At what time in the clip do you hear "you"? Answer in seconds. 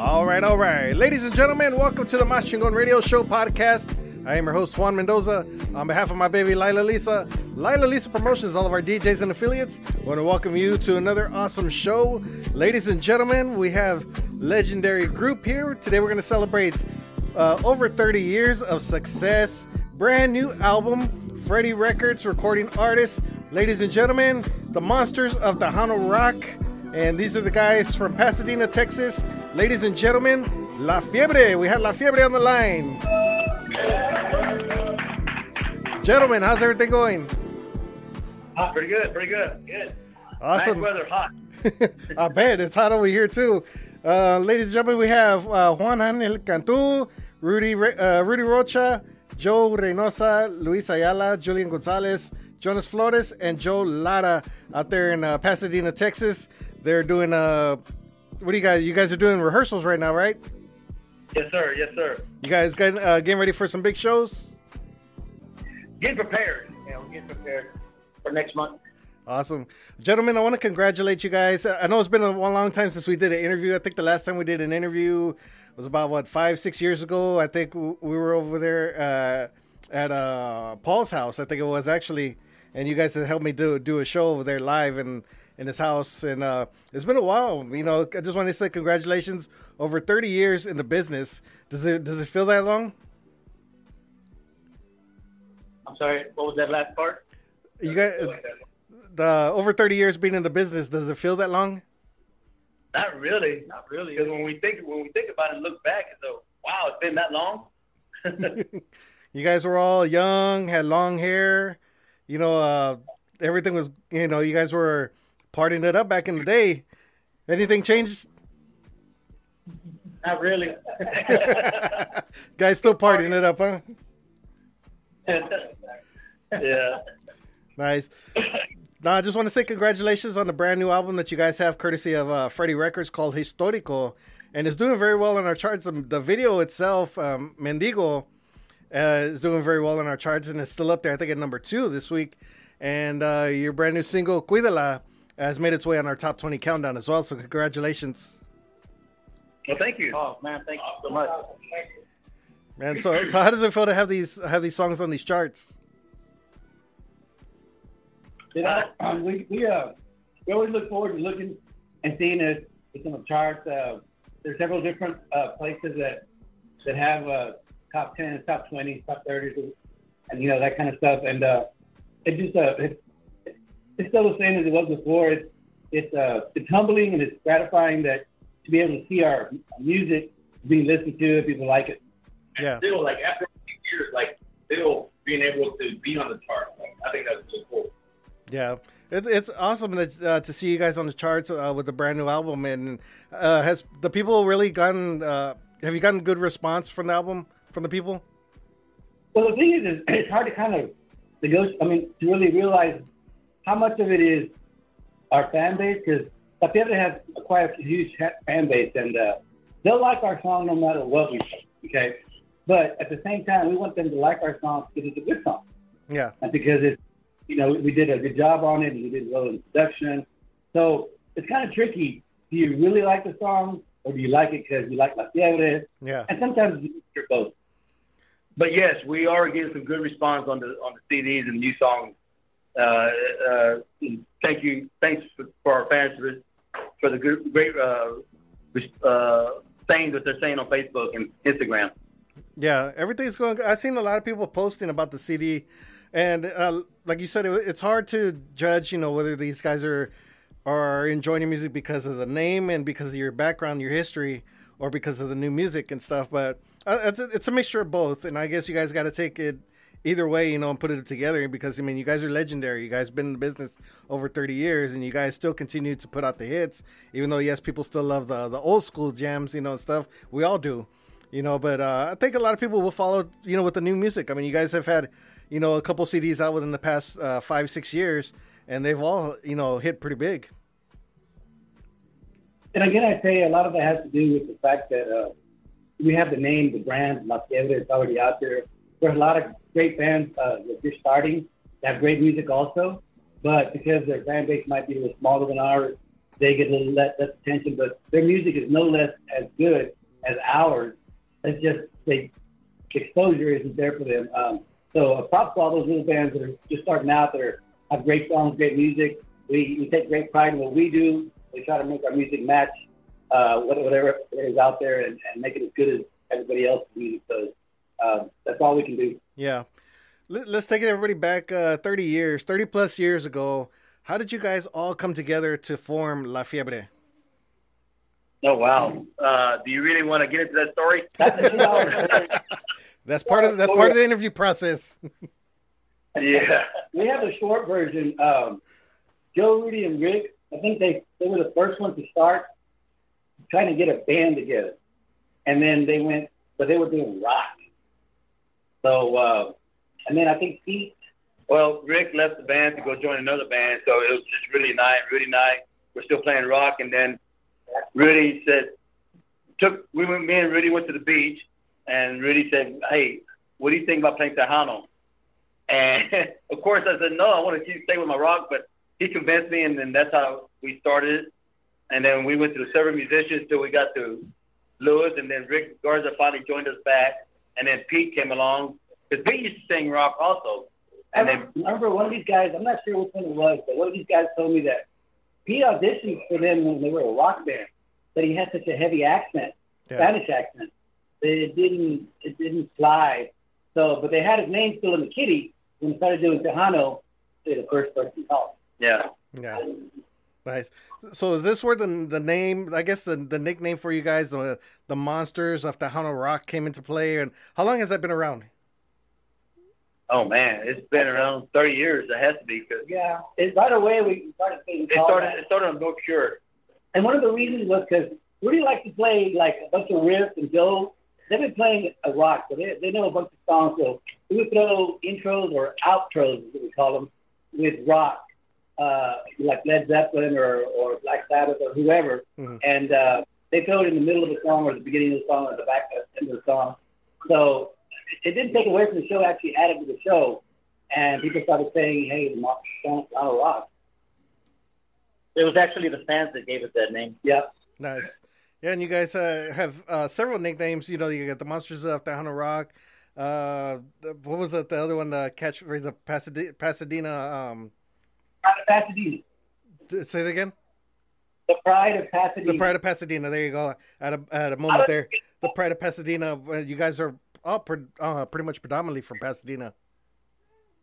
10.56-10.78, 58.58-58.62, 58.82-58.94, 62.42-62.50, 71.22-71.30, 82.88-82.94, 87.70-87.84, 97.80-97.94, 109.32-109.44, 112.26-112.38, 114.10-114.28, 114.40-114.52, 131.30-131.38, 149.98-150.12, 150.80-151.08, 158.54-158.62, 170.42-170.48, 190.70-190.78, 195.94-196.00, 217.50-217.56, 222.56-222.76, 224.20-224.28, 224.88-224.96, 234.62-234.88, 247.20-247.26, 248.92-248.98, 258.68-258.74, 260.52-260.58, 261.96-262.04, 262.82-262.88, 265.04-265.12, 269.54-269.60, 271.30-271.42, 273.44-273.56, 274.44-274.52, 275.50-275.58, 279.42-279.56, 324.32-324.38, 329.70-329.82, 363.76-363.86, 403.92-404.02, 448.82-448.88, 450.88-450.98, 451.08-451.26, 463.44-463.50, 466.64-466.76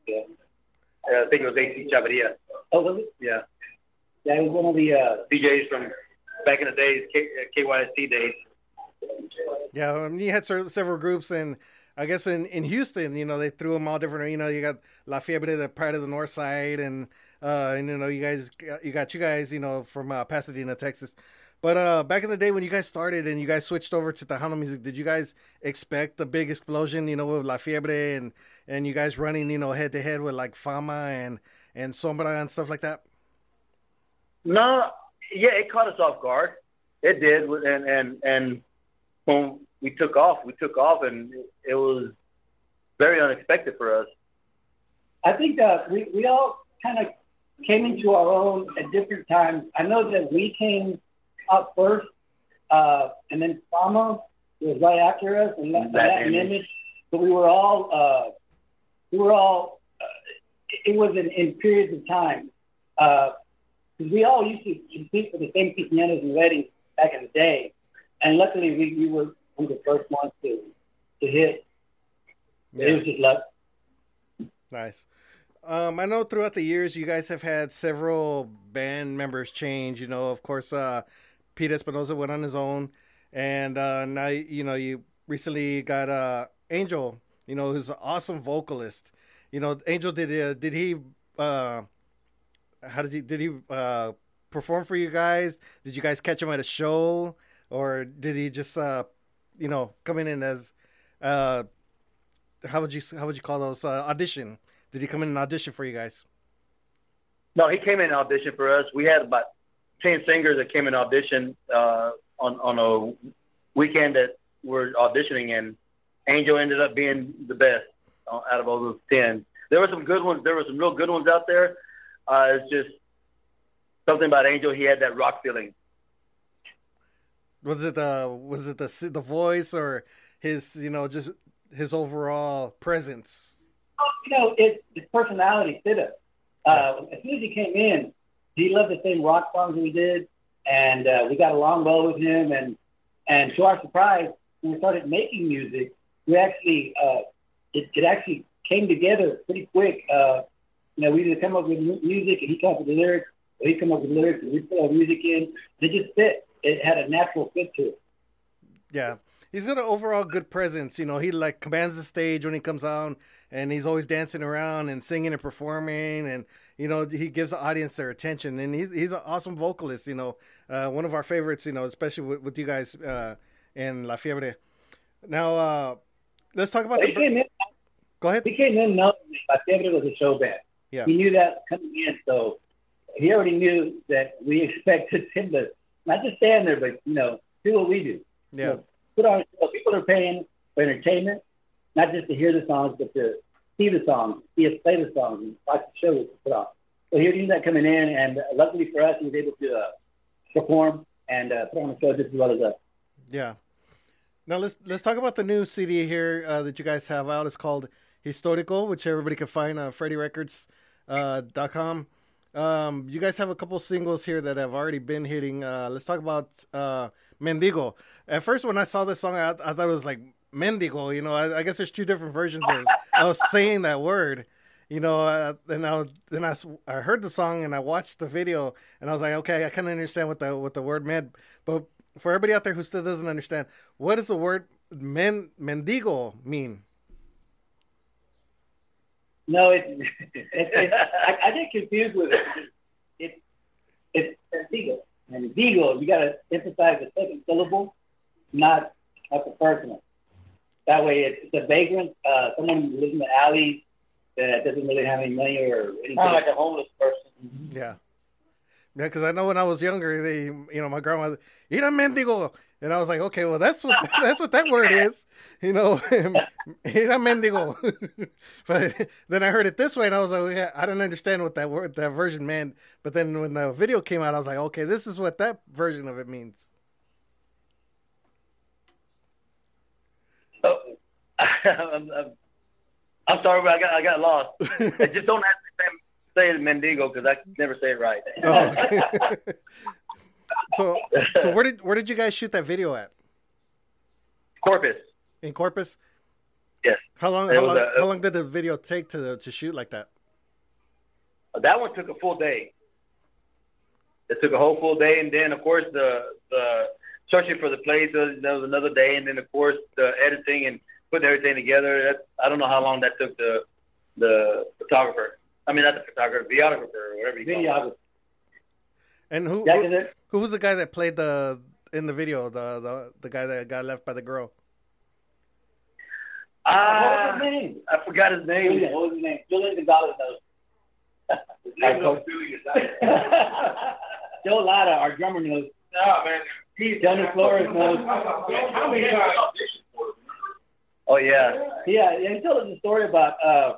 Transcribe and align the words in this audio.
Yeah. 0.08 0.22
I 1.10 1.26
think 1.30 1.42
it 1.42 1.46
was 1.46 1.58
AC 1.58 1.90
Chavarria. 1.92 2.34
Oh, 2.72 2.82
was 2.82 3.00
it? 3.00 3.14
Yeah. 3.22 3.42
Yeah, 4.26 4.42
it 4.42 4.44
was 4.44 4.52
one 4.52 4.66
of 4.66 4.76
the 4.76 4.94
uh, 4.94 5.16
DJs 5.32 5.70
from 5.70 5.90
back 6.46 6.60
in 6.60 6.66
the 6.66 6.76
days, 6.76 7.04
K- 7.14 7.30
KYST 7.58 8.10
days. 8.10 8.34
Yeah, 9.72 9.94
I 9.94 10.10
mean, 10.10 10.20
you 10.20 10.32
had 10.32 10.46
several 10.46 10.98
groups, 10.98 11.32
and 11.32 11.56
I 11.96 12.08
guess 12.08 12.28
in, 12.28 12.46
in 12.48 12.64
Houston, 12.66 13.16
you 13.16 13.24
know, 13.24 13.38
they 13.38 13.50
threw 13.50 13.74
them 13.74 13.88
all 13.88 14.00
different. 14.00 14.32
You 14.32 14.38
know, 14.38 14.48
you 14.50 14.60
got 14.60 14.80
La 15.06 15.20
Fiebre, 15.20 15.58
the 15.58 15.70
Pride 15.70 15.96
of 15.96 16.02
the 16.02 16.08
North 16.08 16.32
Side, 16.32 16.80
and 16.82 17.08
uh, 17.42 17.76
and 17.78 17.88
you 17.88 17.98
know, 17.98 18.08
you 18.08 18.22
guys, 18.22 18.52
you 18.84 18.92
got 18.92 19.14
you 19.14 19.20
guys, 19.20 19.52
you 19.52 19.60
know, 19.60 19.84
from 19.84 20.12
uh, 20.12 20.24
Pasadena, 20.26 20.76
Texas. 20.76 21.14
But 21.62 21.78
uh, 21.78 22.04
back 22.04 22.24
in 22.24 22.30
the 22.30 22.38
day 22.38 22.52
when 22.52 22.64
you 22.64 22.70
guys 22.70 22.88
started 22.88 23.28
and 23.28 23.42
you 23.42 23.48
guys 23.48 23.66
switched 23.66 23.94
over 23.94 24.12
to 24.12 24.26
Tejano 24.26 24.58
music, 24.58 24.84
did 24.84 24.96
you 24.96 25.04
guys 25.04 25.34
expect 25.62 26.18
the 26.18 26.26
big 26.26 26.52
explosion, 26.52 27.08
you 27.08 27.16
know, 27.16 27.26
with 27.26 27.46
La 27.46 27.58
Fiebre 27.58 28.16
and 28.16 28.32
and 28.68 28.86
you 28.86 28.94
guys 28.94 29.18
running, 29.18 29.50
you 29.50 29.58
know, 29.58 29.72
head 29.72 29.92
to 29.94 30.02
head 30.02 30.22
with 30.22 30.36
like 30.36 30.56
Fama 30.56 31.10
and 31.12 31.40
and 31.74 31.94
Sombra 31.94 32.40
and 32.40 32.50
stuff 32.50 32.70
like 32.70 32.82
that? 32.82 33.02
No, 34.46 34.92
yeah, 35.36 35.50
it 35.54 35.72
caught 35.72 35.88
us 35.88 36.00
off 36.00 36.22
guard. 36.22 36.52
It 37.02 37.20
did, 37.20 37.44
and 37.50 37.90
and 37.90 38.18
and 38.24 38.62
when 39.26 39.60
we 39.82 39.92
took 39.92 40.16
off, 40.16 40.40
we 40.46 40.54
took 40.54 40.78
off, 40.78 41.04
and 41.04 41.34
it 41.68 41.76
was 41.76 42.12
very 43.00 43.20
unexpected 43.20 43.76
for 43.78 44.02
us. 44.02 44.08
I 45.24 45.34
think 45.34 45.58
that 45.58 45.92
we 45.92 46.08
we 46.14 46.26
all 46.26 46.66
kind 46.84 47.00
of 47.00 47.08
came 47.66 47.86
into 47.86 48.12
our 48.12 48.32
own 48.32 48.68
at 48.78 48.92
different 48.92 49.28
times. 49.28 49.64
I 49.76 49.84
know 49.84 50.12
that 50.12 50.32
we 50.32 50.56
came 50.58 51.00
up 51.50 51.74
first, 51.76 52.08
uh, 52.70 53.10
and 53.32 53.42
then 53.42 53.62
Fama 53.72 54.22
was 54.60 54.78
right 54.82 55.00
after 55.00 55.42
us, 55.42 55.54
and 55.58 55.74
that, 55.74 55.92
that 55.94 56.22
image. 56.24 56.46
image. 56.46 56.70
But 57.12 57.22
we 57.22 57.32
were 57.32 57.48
all, 57.48 57.90
uh, 57.94 58.32
we 59.12 59.18
were 59.18 59.32
all. 59.32 59.80
Uh, 60.00 60.06
it 60.86 60.96
was 60.96 61.12
in, 61.12 61.30
in 61.32 61.54
periods 61.54 61.94
of 61.94 62.08
time. 62.08 62.50
Uh, 62.98 63.32
we 64.00 64.24
all 64.26 64.46
used 64.46 64.64
to 64.64 64.76
compete 64.94 65.32
for 65.32 65.38
the 65.38 65.52
same 65.56 65.74
quinceañeras 65.74 66.22
and 66.22 66.34
weddings 66.36 66.66
back 66.98 67.14
in 67.14 67.24
the 67.24 67.30
day, 67.30 67.74
and 68.22 68.38
luckily 68.38 68.72
we, 68.78 68.96
we 68.96 69.10
were 69.10 69.36
one 69.56 69.64
of 69.64 69.70
the 69.70 69.82
first 69.86 70.10
ones 70.12 70.32
to 70.44 70.60
to 71.22 71.28
hit. 71.28 71.66
Yeah. 72.74 72.88
It 72.88 72.92
was 72.94 73.04
just 73.04 73.20
luck. 73.20 73.44
Nice. 74.72 75.02
Um, 75.68 76.00
I 76.00 76.06
know 76.06 76.24
throughout 76.24 76.54
the 76.54 76.62
years 76.62 76.96
you 76.96 77.06
guys 77.06 77.28
have 77.28 77.42
had 77.42 77.74
several 77.74 78.50
band 78.72 79.18
members 79.18 79.52
change. 79.52 80.00
You 80.00 80.08
know, 80.08 80.32
of 80.32 80.42
course, 80.42 80.72
uh, 80.72 81.02
Pete 81.56 81.74
Espinosa 81.74 82.16
went 82.16 82.32
on 82.32 82.42
his 82.42 82.56
own, 82.56 82.90
and 83.34 83.78
uh, 83.78 84.06
now 84.06 84.28
you 84.28 84.64
know 84.64 84.76
you 84.76 85.04
recently 85.28 85.82
got 85.82 86.08
uh, 86.08 86.46
Angel. 86.72 87.22
You 87.48 87.56
know, 87.56 87.74
who's 87.74 87.90
an 87.90 87.96
awesome 88.02 88.40
vocalist. 88.40 89.12
You 89.52 89.60
know, 89.60 89.78
Angel 89.88 90.14
did 90.14 90.32
uh, 90.42 90.54
did 90.54 90.72
he 90.72 90.96
uh, 91.38 91.82
how 92.82 93.02
did 93.02 93.12
he 93.12 93.20
did 93.20 93.42
he 93.42 93.50
uh, 93.70 94.14
perform 94.50 94.86
for 94.86 94.96
you 94.96 95.10
guys? 95.10 95.58
Did 95.84 95.98
you 95.98 96.02
guys 96.02 96.22
catch 96.22 96.42
him 96.42 96.50
at 96.50 96.62
a 96.62 96.64
show, 96.64 97.36
or 97.70 98.06
did 98.06 98.38
he 98.38 98.50
just 98.50 98.78
uh, 98.78 99.04
you 99.60 99.68
know 99.68 99.96
come 100.06 100.18
in 100.18 100.44
as 100.44 100.72
uh, 101.22 101.64
how 102.66 102.80
would 102.80 102.94
you 102.94 103.02
how 103.20 103.26
would 103.26 103.36
you 103.36 103.42
call 103.42 103.60
those 103.60 103.84
uh, 103.84 104.06
audition? 104.08 104.60
Did 104.92 105.02
he 105.02 105.08
come 105.08 105.24
in 105.24 105.30
and 105.30 105.38
audition 105.38 105.74
for 105.74 105.86
you 105.86 105.94
guys? 105.94 106.24
No, 107.56 107.68
he 107.68 107.78
came 107.78 108.00
in 108.00 108.12
and 108.12 108.14
auditioned 108.14 108.56
for 108.56 108.78
us. 108.78 108.86
We 108.94 109.06
had 109.06 109.22
about 109.24 109.46
ten 110.02 110.22
singers 110.26 110.58
that 110.58 110.72
came 110.72 110.88
in 110.88 110.96
audition 110.96 111.56
uh, 111.74 112.12
on 112.40 112.60
on 112.60 112.80
a 112.80 113.30
weekend 113.74 114.16
that 114.16 114.38
we're 114.64 114.94
auditioning, 114.94 115.58
and 115.58 115.76
Angel 116.28 116.58
ended 116.58 116.80
up 116.80 116.96
being 116.96 117.34
the 117.48 117.56
best 117.56 117.86
uh, 118.32 118.42
out 118.52 118.60
of 118.60 118.68
all 118.68 118.82
those 118.82 119.00
ten. 119.12 119.46
There 119.70 119.80
were 119.80 119.90
some 119.90 120.06
good 120.06 120.24
ones. 120.24 120.44
There 120.44 120.56
were 120.56 120.66
some 120.68 120.78
real 120.78 120.94
good 120.94 121.10
ones 121.10 121.28
out 121.28 121.48
there. 121.48 121.78
Uh, 122.28 122.58
it's 122.60 122.70
just 122.70 122.90
something 124.08 124.28
about 124.28 124.46
Angel. 124.46 124.72
He 124.72 124.84
had 124.84 125.02
that 125.02 125.16
rock 125.18 125.42
feeling. 125.44 125.74
Was 127.64 127.84
it 127.84 127.96
the 127.96 128.30
was 128.30 128.68
it 128.68 128.78
the 128.78 129.10
the 129.10 129.22
voice 129.22 129.74
or 129.74 130.06
his 130.40 130.76
you 130.76 130.90
know 130.90 131.08
just 131.08 131.32
his 131.74 131.94
overall 131.94 132.72
presence? 132.80 133.57
Oh, 134.00 134.10
you 134.26 134.38
know, 134.38 134.56
it, 134.58 134.84
his 134.94 135.06
personality 135.14 135.82
fit 135.84 136.00
us. 136.00 136.12
Uh, 136.66 137.06
as 137.12 137.22
soon 137.24 137.36
as 137.36 137.42
he 137.42 137.54
came 137.54 137.76
in, 137.76 138.14
he 138.56 138.70
loved 138.70 138.92
the 138.92 139.00
same 139.04 139.22
rock 139.22 139.50
songs 139.54 139.76
we 139.76 139.92
did, 139.92 140.28
and 140.66 141.08
uh, 141.08 141.26
we 141.30 141.38
got 141.38 141.54
along 141.54 141.86
well 141.86 142.08
with 142.08 142.18
him. 142.18 142.52
And 142.52 142.78
and 143.28 143.54
to 143.56 143.64
our 143.64 143.80
surprise, 143.82 144.30
when 144.62 144.74
we 144.74 144.80
started 144.80 145.08
making 145.08 145.48
music, 145.48 145.94
we 146.26 146.36
actually 146.36 146.94
uh, 147.02 147.22
it, 147.74 147.90
it 147.94 148.04
actually 148.04 148.46
came 148.68 148.88
together 148.88 149.40
pretty 149.46 149.68
quick. 149.72 150.04
Uh, 150.12 150.42
you 150.96 151.04
know, 151.04 151.12
we 151.12 151.32
either 151.32 151.40
come 151.40 151.56
up 151.56 151.68
with 151.68 151.80
music 151.80 152.40
and 152.42 152.50
he 152.50 152.60
come 152.60 152.74
up 152.74 152.80
with 152.80 152.88
the 152.88 152.96
lyrics, 152.96 153.30
or 153.60 153.70
he 153.70 153.76
come 153.76 153.92
up 153.92 154.02
with 154.02 154.12
lyrics 154.12 154.42
and 154.42 154.52
we 154.52 154.60
put 154.60 154.82
our 154.82 154.90
music 154.90 155.20
in. 155.24 155.54
It 155.80 155.92
just 155.92 156.14
fit. 156.16 156.48
It 156.64 156.84
had 156.84 156.98
a 156.98 157.08
natural 157.08 157.52
fit 157.54 157.74
to 157.76 157.84
it. 157.84 158.02
Yeah. 158.92 159.16
He's 159.52 159.66
got 159.66 159.78
an 159.78 159.86
overall 159.86 160.24
good 160.26 160.50
presence. 160.50 161.00
You 161.00 161.06
know, 161.06 161.18
he 161.20 161.32
like 161.32 161.60
commands 161.62 161.96
the 161.96 162.04
stage 162.04 162.44
when 162.46 162.54
he 162.54 162.60
comes 162.60 162.84
out 162.84 163.18
and 163.52 163.72
he's 163.72 163.86
always 163.86 164.06
dancing 164.06 164.44
around 164.44 164.90
and 164.90 165.04
singing 165.04 165.34
and 165.34 165.42
performing 165.42 166.28
and 166.28 166.46
you 166.78 166.88
know, 166.88 167.08
he 167.08 167.30
gives 167.30 167.50
the 167.52 167.60
audience 167.60 167.96
their 167.96 168.10
attention 168.12 168.60
and 168.60 168.76
he's 168.76 168.94
he's 168.94 169.12
an 169.12 169.22
awesome 169.26 169.56
vocalist, 169.56 170.06
you 170.08 170.14
know. 170.16 170.38
Uh, 170.70 170.90
one 170.90 171.06
of 171.06 171.14
our 171.14 171.24
favorites, 171.24 171.66
you 171.66 171.72
know, 171.72 171.86
especially 171.86 172.24
with, 172.26 172.42
with 172.42 172.58
you 172.58 172.66
guys 172.66 172.94
uh, 172.96 173.36
in 173.76 174.04
La 174.04 174.16
Fiebre. 174.16 174.56
Now, 175.28 175.56
uh, 175.56 175.96
let's 176.54 176.72
talk 176.72 176.86
about 176.86 177.04
He 177.04 177.14
the 177.14 177.22
in. 177.24 177.44
Go 178.20 178.30
ahead. 178.30 178.44
He 178.46 178.56
came 178.56 178.78
in 178.78 178.96
knowing 178.96 179.14
my 179.50 179.58
favorite 179.68 179.94
was 179.94 180.04
a 180.04 180.16
show 180.18 180.38
band. 180.38 180.56
Yeah. 180.92 181.06
He 181.06 181.14
knew 181.16 181.32
that 181.32 181.64
coming 181.70 181.92
in, 182.08 182.18
so 182.26 182.60
he 183.16 183.34
already 183.34 183.52
knew 183.58 184.02
that 184.10 184.36
we 184.46 184.62
expected 184.70 185.28
him 185.34 185.52
to 185.54 185.70
not 186.06 186.24
just 186.24 186.38
stand 186.38 186.68
there, 186.68 186.80
but 186.80 187.00
you 187.06 187.14
know, 187.14 187.40
do 187.64 187.74
what 187.74 187.90
we 187.90 188.04
do. 188.04 188.10
You 188.10 188.24
Yeah. 188.54 188.66
know, 188.68 188.84
put 189.18 189.26
on 189.26 189.44
show. 189.60 189.68
People 189.68 189.96
are 189.96 190.04
paying 190.04 190.46
for 190.74 190.84
entertainment, 190.84 191.42
not 191.96 192.14
just 192.14 192.28
to 192.28 192.36
hear 192.36 192.54
the 192.54 192.66
songs, 192.68 192.96
but 192.98 193.14
to 193.16 193.34
see 193.78 193.90
the 193.90 194.04
songs, 194.06 194.42
see 194.56 194.68
us 194.68 194.74
play 194.84 195.04
the 195.04 195.12
songs, 195.14 195.42
and 195.42 195.58
watch 195.68 195.82
the 195.82 196.08
show 196.08 196.14
that 196.14 196.22
we 196.22 196.30
put 196.46 196.54
on. 196.54 196.68
So 197.12 197.20
he 197.20 197.28
knew 197.30 197.48
that 197.48 197.66
coming 197.66 197.86
in, 197.86 198.10
and 198.10 198.40
luckily 198.56 198.90
for 198.92 199.02
us, 199.02 199.16
he 199.20 199.26
was 199.26 199.36
able 199.36 199.52
to 199.62 199.76
uh, 199.76 199.88
perform 200.54 201.06
and 201.28 201.52
uh, 201.52 201.66
put 201.66 201.82
on 201.82 201.90
the 201.90 201.98
show 202.00 202.14
just 202.14 202.34
as 202.34 202.40
well 202.40 202.52
as 202.52 202.62
us. 202.62 202.76
Yeah. 203.30 203.56
Now 204.46 204.58
let's 204.58 204.78
let's 204.86 205.02
talk 205.02 205.18
about 205.18 205.36
the 205.36 205.44
new 205.44 205.66
CD 205.66 206.08
here 206.08 206.46
uh, 206.48 206.62
that 206.64 206.80
you 206.80 206.86
guys 206.86 207.08
have 207.08 207.28
out. 207.30 207.46
It's 207.48 207.58
called 207.58 207.90
Historical, 208.22 208.88
which 208.88 209.06
everybody 209.06 209.36
can 209.36 209.48
find 209.48 209.78
on 209.78 209.92
FreddieRecords.com. 209.92 212.08
Uh, 212.56 212.60
um, 212.60 213.08
you 213.10 213.20
guys 213.20 213.38
have 213.38 213.50
a 213.50 213.56
couple 213.56 213.78
singles 213.80 214.24
here 214.26 214.42
that 214.42 214.58
have 214.58 214.74
already 214.74 214.98
been 215.00 215.26
hitting. 215.26 215.64
Uh, 215.64 215.90
let's 215.92 216.06
talk 216.06 216.20
about 216.20 216.50
uh, 216.74 217.10
Mendigo. 217.42 217.94
At 218.28 218.44
first, 218.44 218.66
when 218.66 218.78
I 218.78 218.84
saw 218.84 219.06
this 219.06 219.20
song, 219.20 219.36
I, 219.36 219.50
I 219.50 219.74
thought 219.74 219.80
it 219.80 219.86
was 219.86 220.06
like 220.06 220.20
Mendigo. 220.54 221.16
You 221.16 221.22
know, 221.22 221.34
I, 221.34 221.60
I 221.60 221.64
guess 221.64 221.78
there's 221.78 221.92
two 221.92 222.06
different 222.06 222.34
versions 222.34 222.64
of 222.70 222.86
I 223.14 223.26
was 223.26 223.40
saying 223.52 223.84
that 223.84 224.02
word. 224.02 224.46
You 224.90 225.02
know, 225.02 225.22
uh, 225.22 225.54
and 225.68 225.86
I 225.86 226.06
then 226.30 226.46
I, 226.46 226.56
I 226.88 227.02
heard 227.02 227.22
the 227.22 227.30
song 227.30 227.66
and 227.66 227.76
I 227.76 227.80
watched 227.80 228.20
the 228.20 228.28
video 228.28 228.74
and 229.02 229.10
I 229.10 229.14
was 229.14 229.22
like, 229.22 229.34
okay, 229.34 229.66
I 229.66 229.70
kind 229.70 229.88
of 229.88 229.92
understand 229.92 230.30
what 230.30 230.40
the 230.40 230.56
what 230.56 230.74
the 230.74 230.82
word 230.82 231.06
meant. 231.06 231.36
But 231.66 231.86
for 232.18 232.32
everybody 232.32 232.54
out 232.54 232.64
there 232.64 232.74
who 232.74 232.84
still 232.84 233.04
doesn't 233.04 233.28
understand, 233.28 233.68
what 233.98 234.16
does 234.16 234.28
the 234.28 234.38
word 234.38 234.66
men 234.90 235.50
mendigo 235.60 236.34
mean? 236.46 236.84
No, 239.48 239.72
it, 239.72 239.86
it, 240.34 240.48
it 240.54 240.94
I, 240.94 241.48
I 241.48 241.52
get 241.52 241.72
confused 241.72 242.16
with 242.16 242.32
it. 242.32 242.72
It, 243.20 243.42
it's 244.14 244.38
Vigo. 244.72 245.00
And 245.32 245.54
Vigo, 245.54 246.00
you 246.00 246.08
got 246.08 246.20
to 246.20 246.36
emphasize 246.52 247.00
the 247.02 247.12
second 247.20 247.42
syllable, 247.46 247.96
not 248.54 248.94
not 249.32 249.46
the 249.46 249.56
first 249.60 249.88
one. 249.88 250.00
That 250.88 251.04
way, 251.04 251.24
it's, 251.24 251.40
it's 251.44 251.64
a 251.64 251.68
vagrant, 251.68 252.16
uh, 252.26 252.52
someone 252.56 252.84
who 252.84 253.02
lives 253.02 253.14
in 253.14 253.20
the 253.20 253.28
alleys 253.38 253.82
that 254.38 254.64
doesn't 254.64 254.88
really 254.88 255.04
have 255.04 255.20
any 255.20 255.34
money 255.34 255.58
or 255.70 255.90
anything. 256.00 256.16
Kind 256.16 256.30
of 256.30 256.34
like 256.34 256.48
a 256.48 256.54
homeless 256.54 256.88
person. 256.98 257.70
Yeah. 257.72 257.96
Yeah, 258.96 259.04
because 259.04 259.24
I 259.24 259.32
know 259.32 259.48
when 259.48 259.58
I 259.58 259.64
was 259.64 259.82
younger, 259.82 260.24
they, 260.24 260.46
you 260.46 260.82
know, 260.82 260.90
my 260.90 261.02
grandma, 261.02 261.36
eat 261.70 261.84
a 261.84 261.88
mendigo, 261.88 262.52
and 262.82 262.94
I 262.94 263.00
was 263.00 263.10
like, 263.10 263.20
okay, 263.22 263.46
well, 263.46 263.60
that's 263.60 263.84
what 263.84 263.96
that's 264.22 264.40
what 264.40 264.52
that 264.52 264.68
word 264.70 264.92
is, 264.92 265.26
you 265.62 265.74
know, 265.74 266.02
eat 266.12 266.36
a 266.86 267.18
mendigo. 267.18 267.76
but 268.68 269.10
then 269.30 269.44
I 269.44 269.50
heard 269.50 269.66
it 269.66 269.78
this 269.78 269.96
way, 269.96 270.06
and 270.06 270.16
I 270.16 270.20
was 270.20 270.32
like, 270.32 270.42
oh, 270.42 270.48
yeah, 270.48 270.72
I 270.76 270.86
don't 270.86 271.02
understand 271.02 271.44
what 271.44 271.56
that 271.56 271.70
word, 271.70 271.96
that 271.96 272.12
version 272.12 272.46
meant. 272.46 272.78
But 273.04 273.14
then 273.14 273.40
when 273.40 273.54
the 273.54 273.72
video 273.72 274.02
came 274.02 274.22
out, 274.22 274.34
I 274.34 274.38
was 274.38 274.48
like, 274.48 274.58
okay, 274.58 274.84
this 274.84 275.08
is 275.08 275.20
what 275.20 275.38
that 275.40 275.62
version 275.72 276.08
of 276.08 276.20
it 276.20 276.28
means. 276.28 276.70
Oh, 280.64 280.80
so, 281.64 281.70
I'm, 281.70 282.12
I'm, 282.12 282.32
I'm 283.28 283.44
sorry, 283.44 283.62
but 283.62 283.74
I 283.74 283.80
got 283.80 283.94
I 283.94 284.02
got 284.04 284.20
lost. 284.20 284.50
And 284.80 285.14
just 285.14 285.28
don't 285.28 285.44
ask 285.44 285.58
me 285.64 285.86
to 285.86 285.92
say 286.36 286.50
it 286.52 286.62
Mendigo 286.62 287.12
because 287.12 287.28
I 287.28 287.38
never 287.58 287.76
say 287.82 287.92
it 287.92 288.00
right. 288.00 288.22
Oh, 288.44 288.68
okay. 288.68 289.54
So, 290.76 290.98
so 291.42 291.52
where 291.52 291.64
did 291.64 291.82
where 291.82 291.96
did 291.96 292.10
you 292.10 292.16
guys 292.16 292.34
shoot 292.34 292.52
that 292.52 292.66
video 292.66 292.96
at? 292.96 293.12
Corpus. 294.64 294.96
In 295.42 295.54
Corpus? 295.54 295.98
Yes. 296.84 296.98
How 297.18 297.30
long? 297.30 297.50
How 297.50 297.62
long, 297.62 297.78
a- 297.78 297.92
how 297.98 298.06
long 298.06 298.22
did 298.22 298.34
the 298.34 298.44
video 298.44 298.78
take 298.78 299.10
to 299.10 299.38
to 299.38 299.52
shoot 299.52 299.74
like 299.74 299.90
that? 299.92 300.10
That 301.62 301.80
one 301.80 301.94
took 301.96 302.10
a 302.10 302.14
full 302.16 302.36
day. 302.38 302.74
It 304.30 304.38
took 304.42 304.52
a 304.52 304.58
whole 304.58 304.80
full 304.80 304.96
day, 304.96 305.20
and 305.20 305.32
then 305.32 305.52
of 305.54 305.62
course 305.62 305.86
the 305.94 306.26
the 306.52 306.88
searching 307.32 307.58
for 307.60 307.70
the 307.70 307.78
place. 307.78 308.10
uh, 308.16 308.36
That 308.42 308.52
was 308.54 308.64
another 308.64 308.94
day, 308.94 309.16
and 309.16 309.28
then 309.28 309.38
of 309.38 309.52
course 309.52 309.78
the 309.96 310.12
editing 310.24 310.66
and 310.68 310.80
putting 311.12 311.28
everything 311.28 311.56
together. 311.56 312.04
That, 312.04 312.28
I 312.44 312.50
don't 312.50 312.60
know 312.60 312.68
how 312.68 312.82
long 312.82 313.00
that 313.02 313.14
took 313.20 313.38
the 313.38 313.64
the 314.18 314.66
photographer. 314.78 315.40
I 315.68 315.74
mean, 315.74 315.84
not 315.84 315.96
the 315.96 316.02
photographer, 316.12 316.48
videographer, 316.50 316.94
or 317.12 317.18
whatever 317.18 317.40
you 317.40 317.46
call 317.46 317.56
it. 317.64 317.66
Videographer. 317.66 317.94
And 319.30 319.48
who 319.48 319.64
Yeah, 319.66 319.76
who, 319.78 319.84
'cause 319.84 319.92
it, 319.94 320.14
who 320.30 320.40
was 320.40 320.52
the 320.52 320.60
guy 320.60 320.76
that 320.76 320.92
played 320.92 321.16
the 321.16 321.60
in 321.94 322.06
the 322.06 322.14
video? 322.14 322.50
The 322.50 322.80
the 322.80 323.12
the 323.22 323.30
guy 323.30 323.46
that 323.46 323.68
got 323.68 323.86
left 323.86 324.06
by 324.06 324.14
the 324.14 324.22
girl. 324.22 324.52
what 326.64 326.76
Ah, 326.76 327.34
was 327.34 327.44
his 327.44 327.52
name? 327.52 327.76
I 327.90 327.98
forgot 328.06 328.32
his 328.34 328.46
name. 328.48 328.72
Julian. 328.74 328.94
What 328.94 329.02
was 329.10 329.14
his 329.14 329.24
name? 329.24 329.40
Julian 329.50 329.76
Gonzalez 329.76 330.16
knows. 330.20 330.38
His 331.66 331.74
name 331.78 331.98
is 331.98 332.24
Julius. 332.28 332.62
Joe 334.46 334.58
Lara, 334.58 334.92
our 334.92 335.16
drummer, 335.18 335.42
knows. 335.42 335.66
No, 335.94 336.24
man. 336.26 336.42
He's 336.78 337.02
Tony 337.02 337.24
Flores 337.34 337.68
knows. 337.74 337.98
How 338.06 338.88
many 338.90 339.02
guys 339.02 339.14
auditioned 339.14 339.84
for 339.94 340.08
him? 340.08 340.14
Oh 341.08 341.18
yeah, 341.18 341.70
Yeah, 341.86 342.18
yeah, 342.20 342.34
he 342.36 342.42
told 342.42 342.64
us 342.68 342.74
a 342.76 342.80
story 342.80 343.08
about 343.10 343.34
uh, 343.44 343.74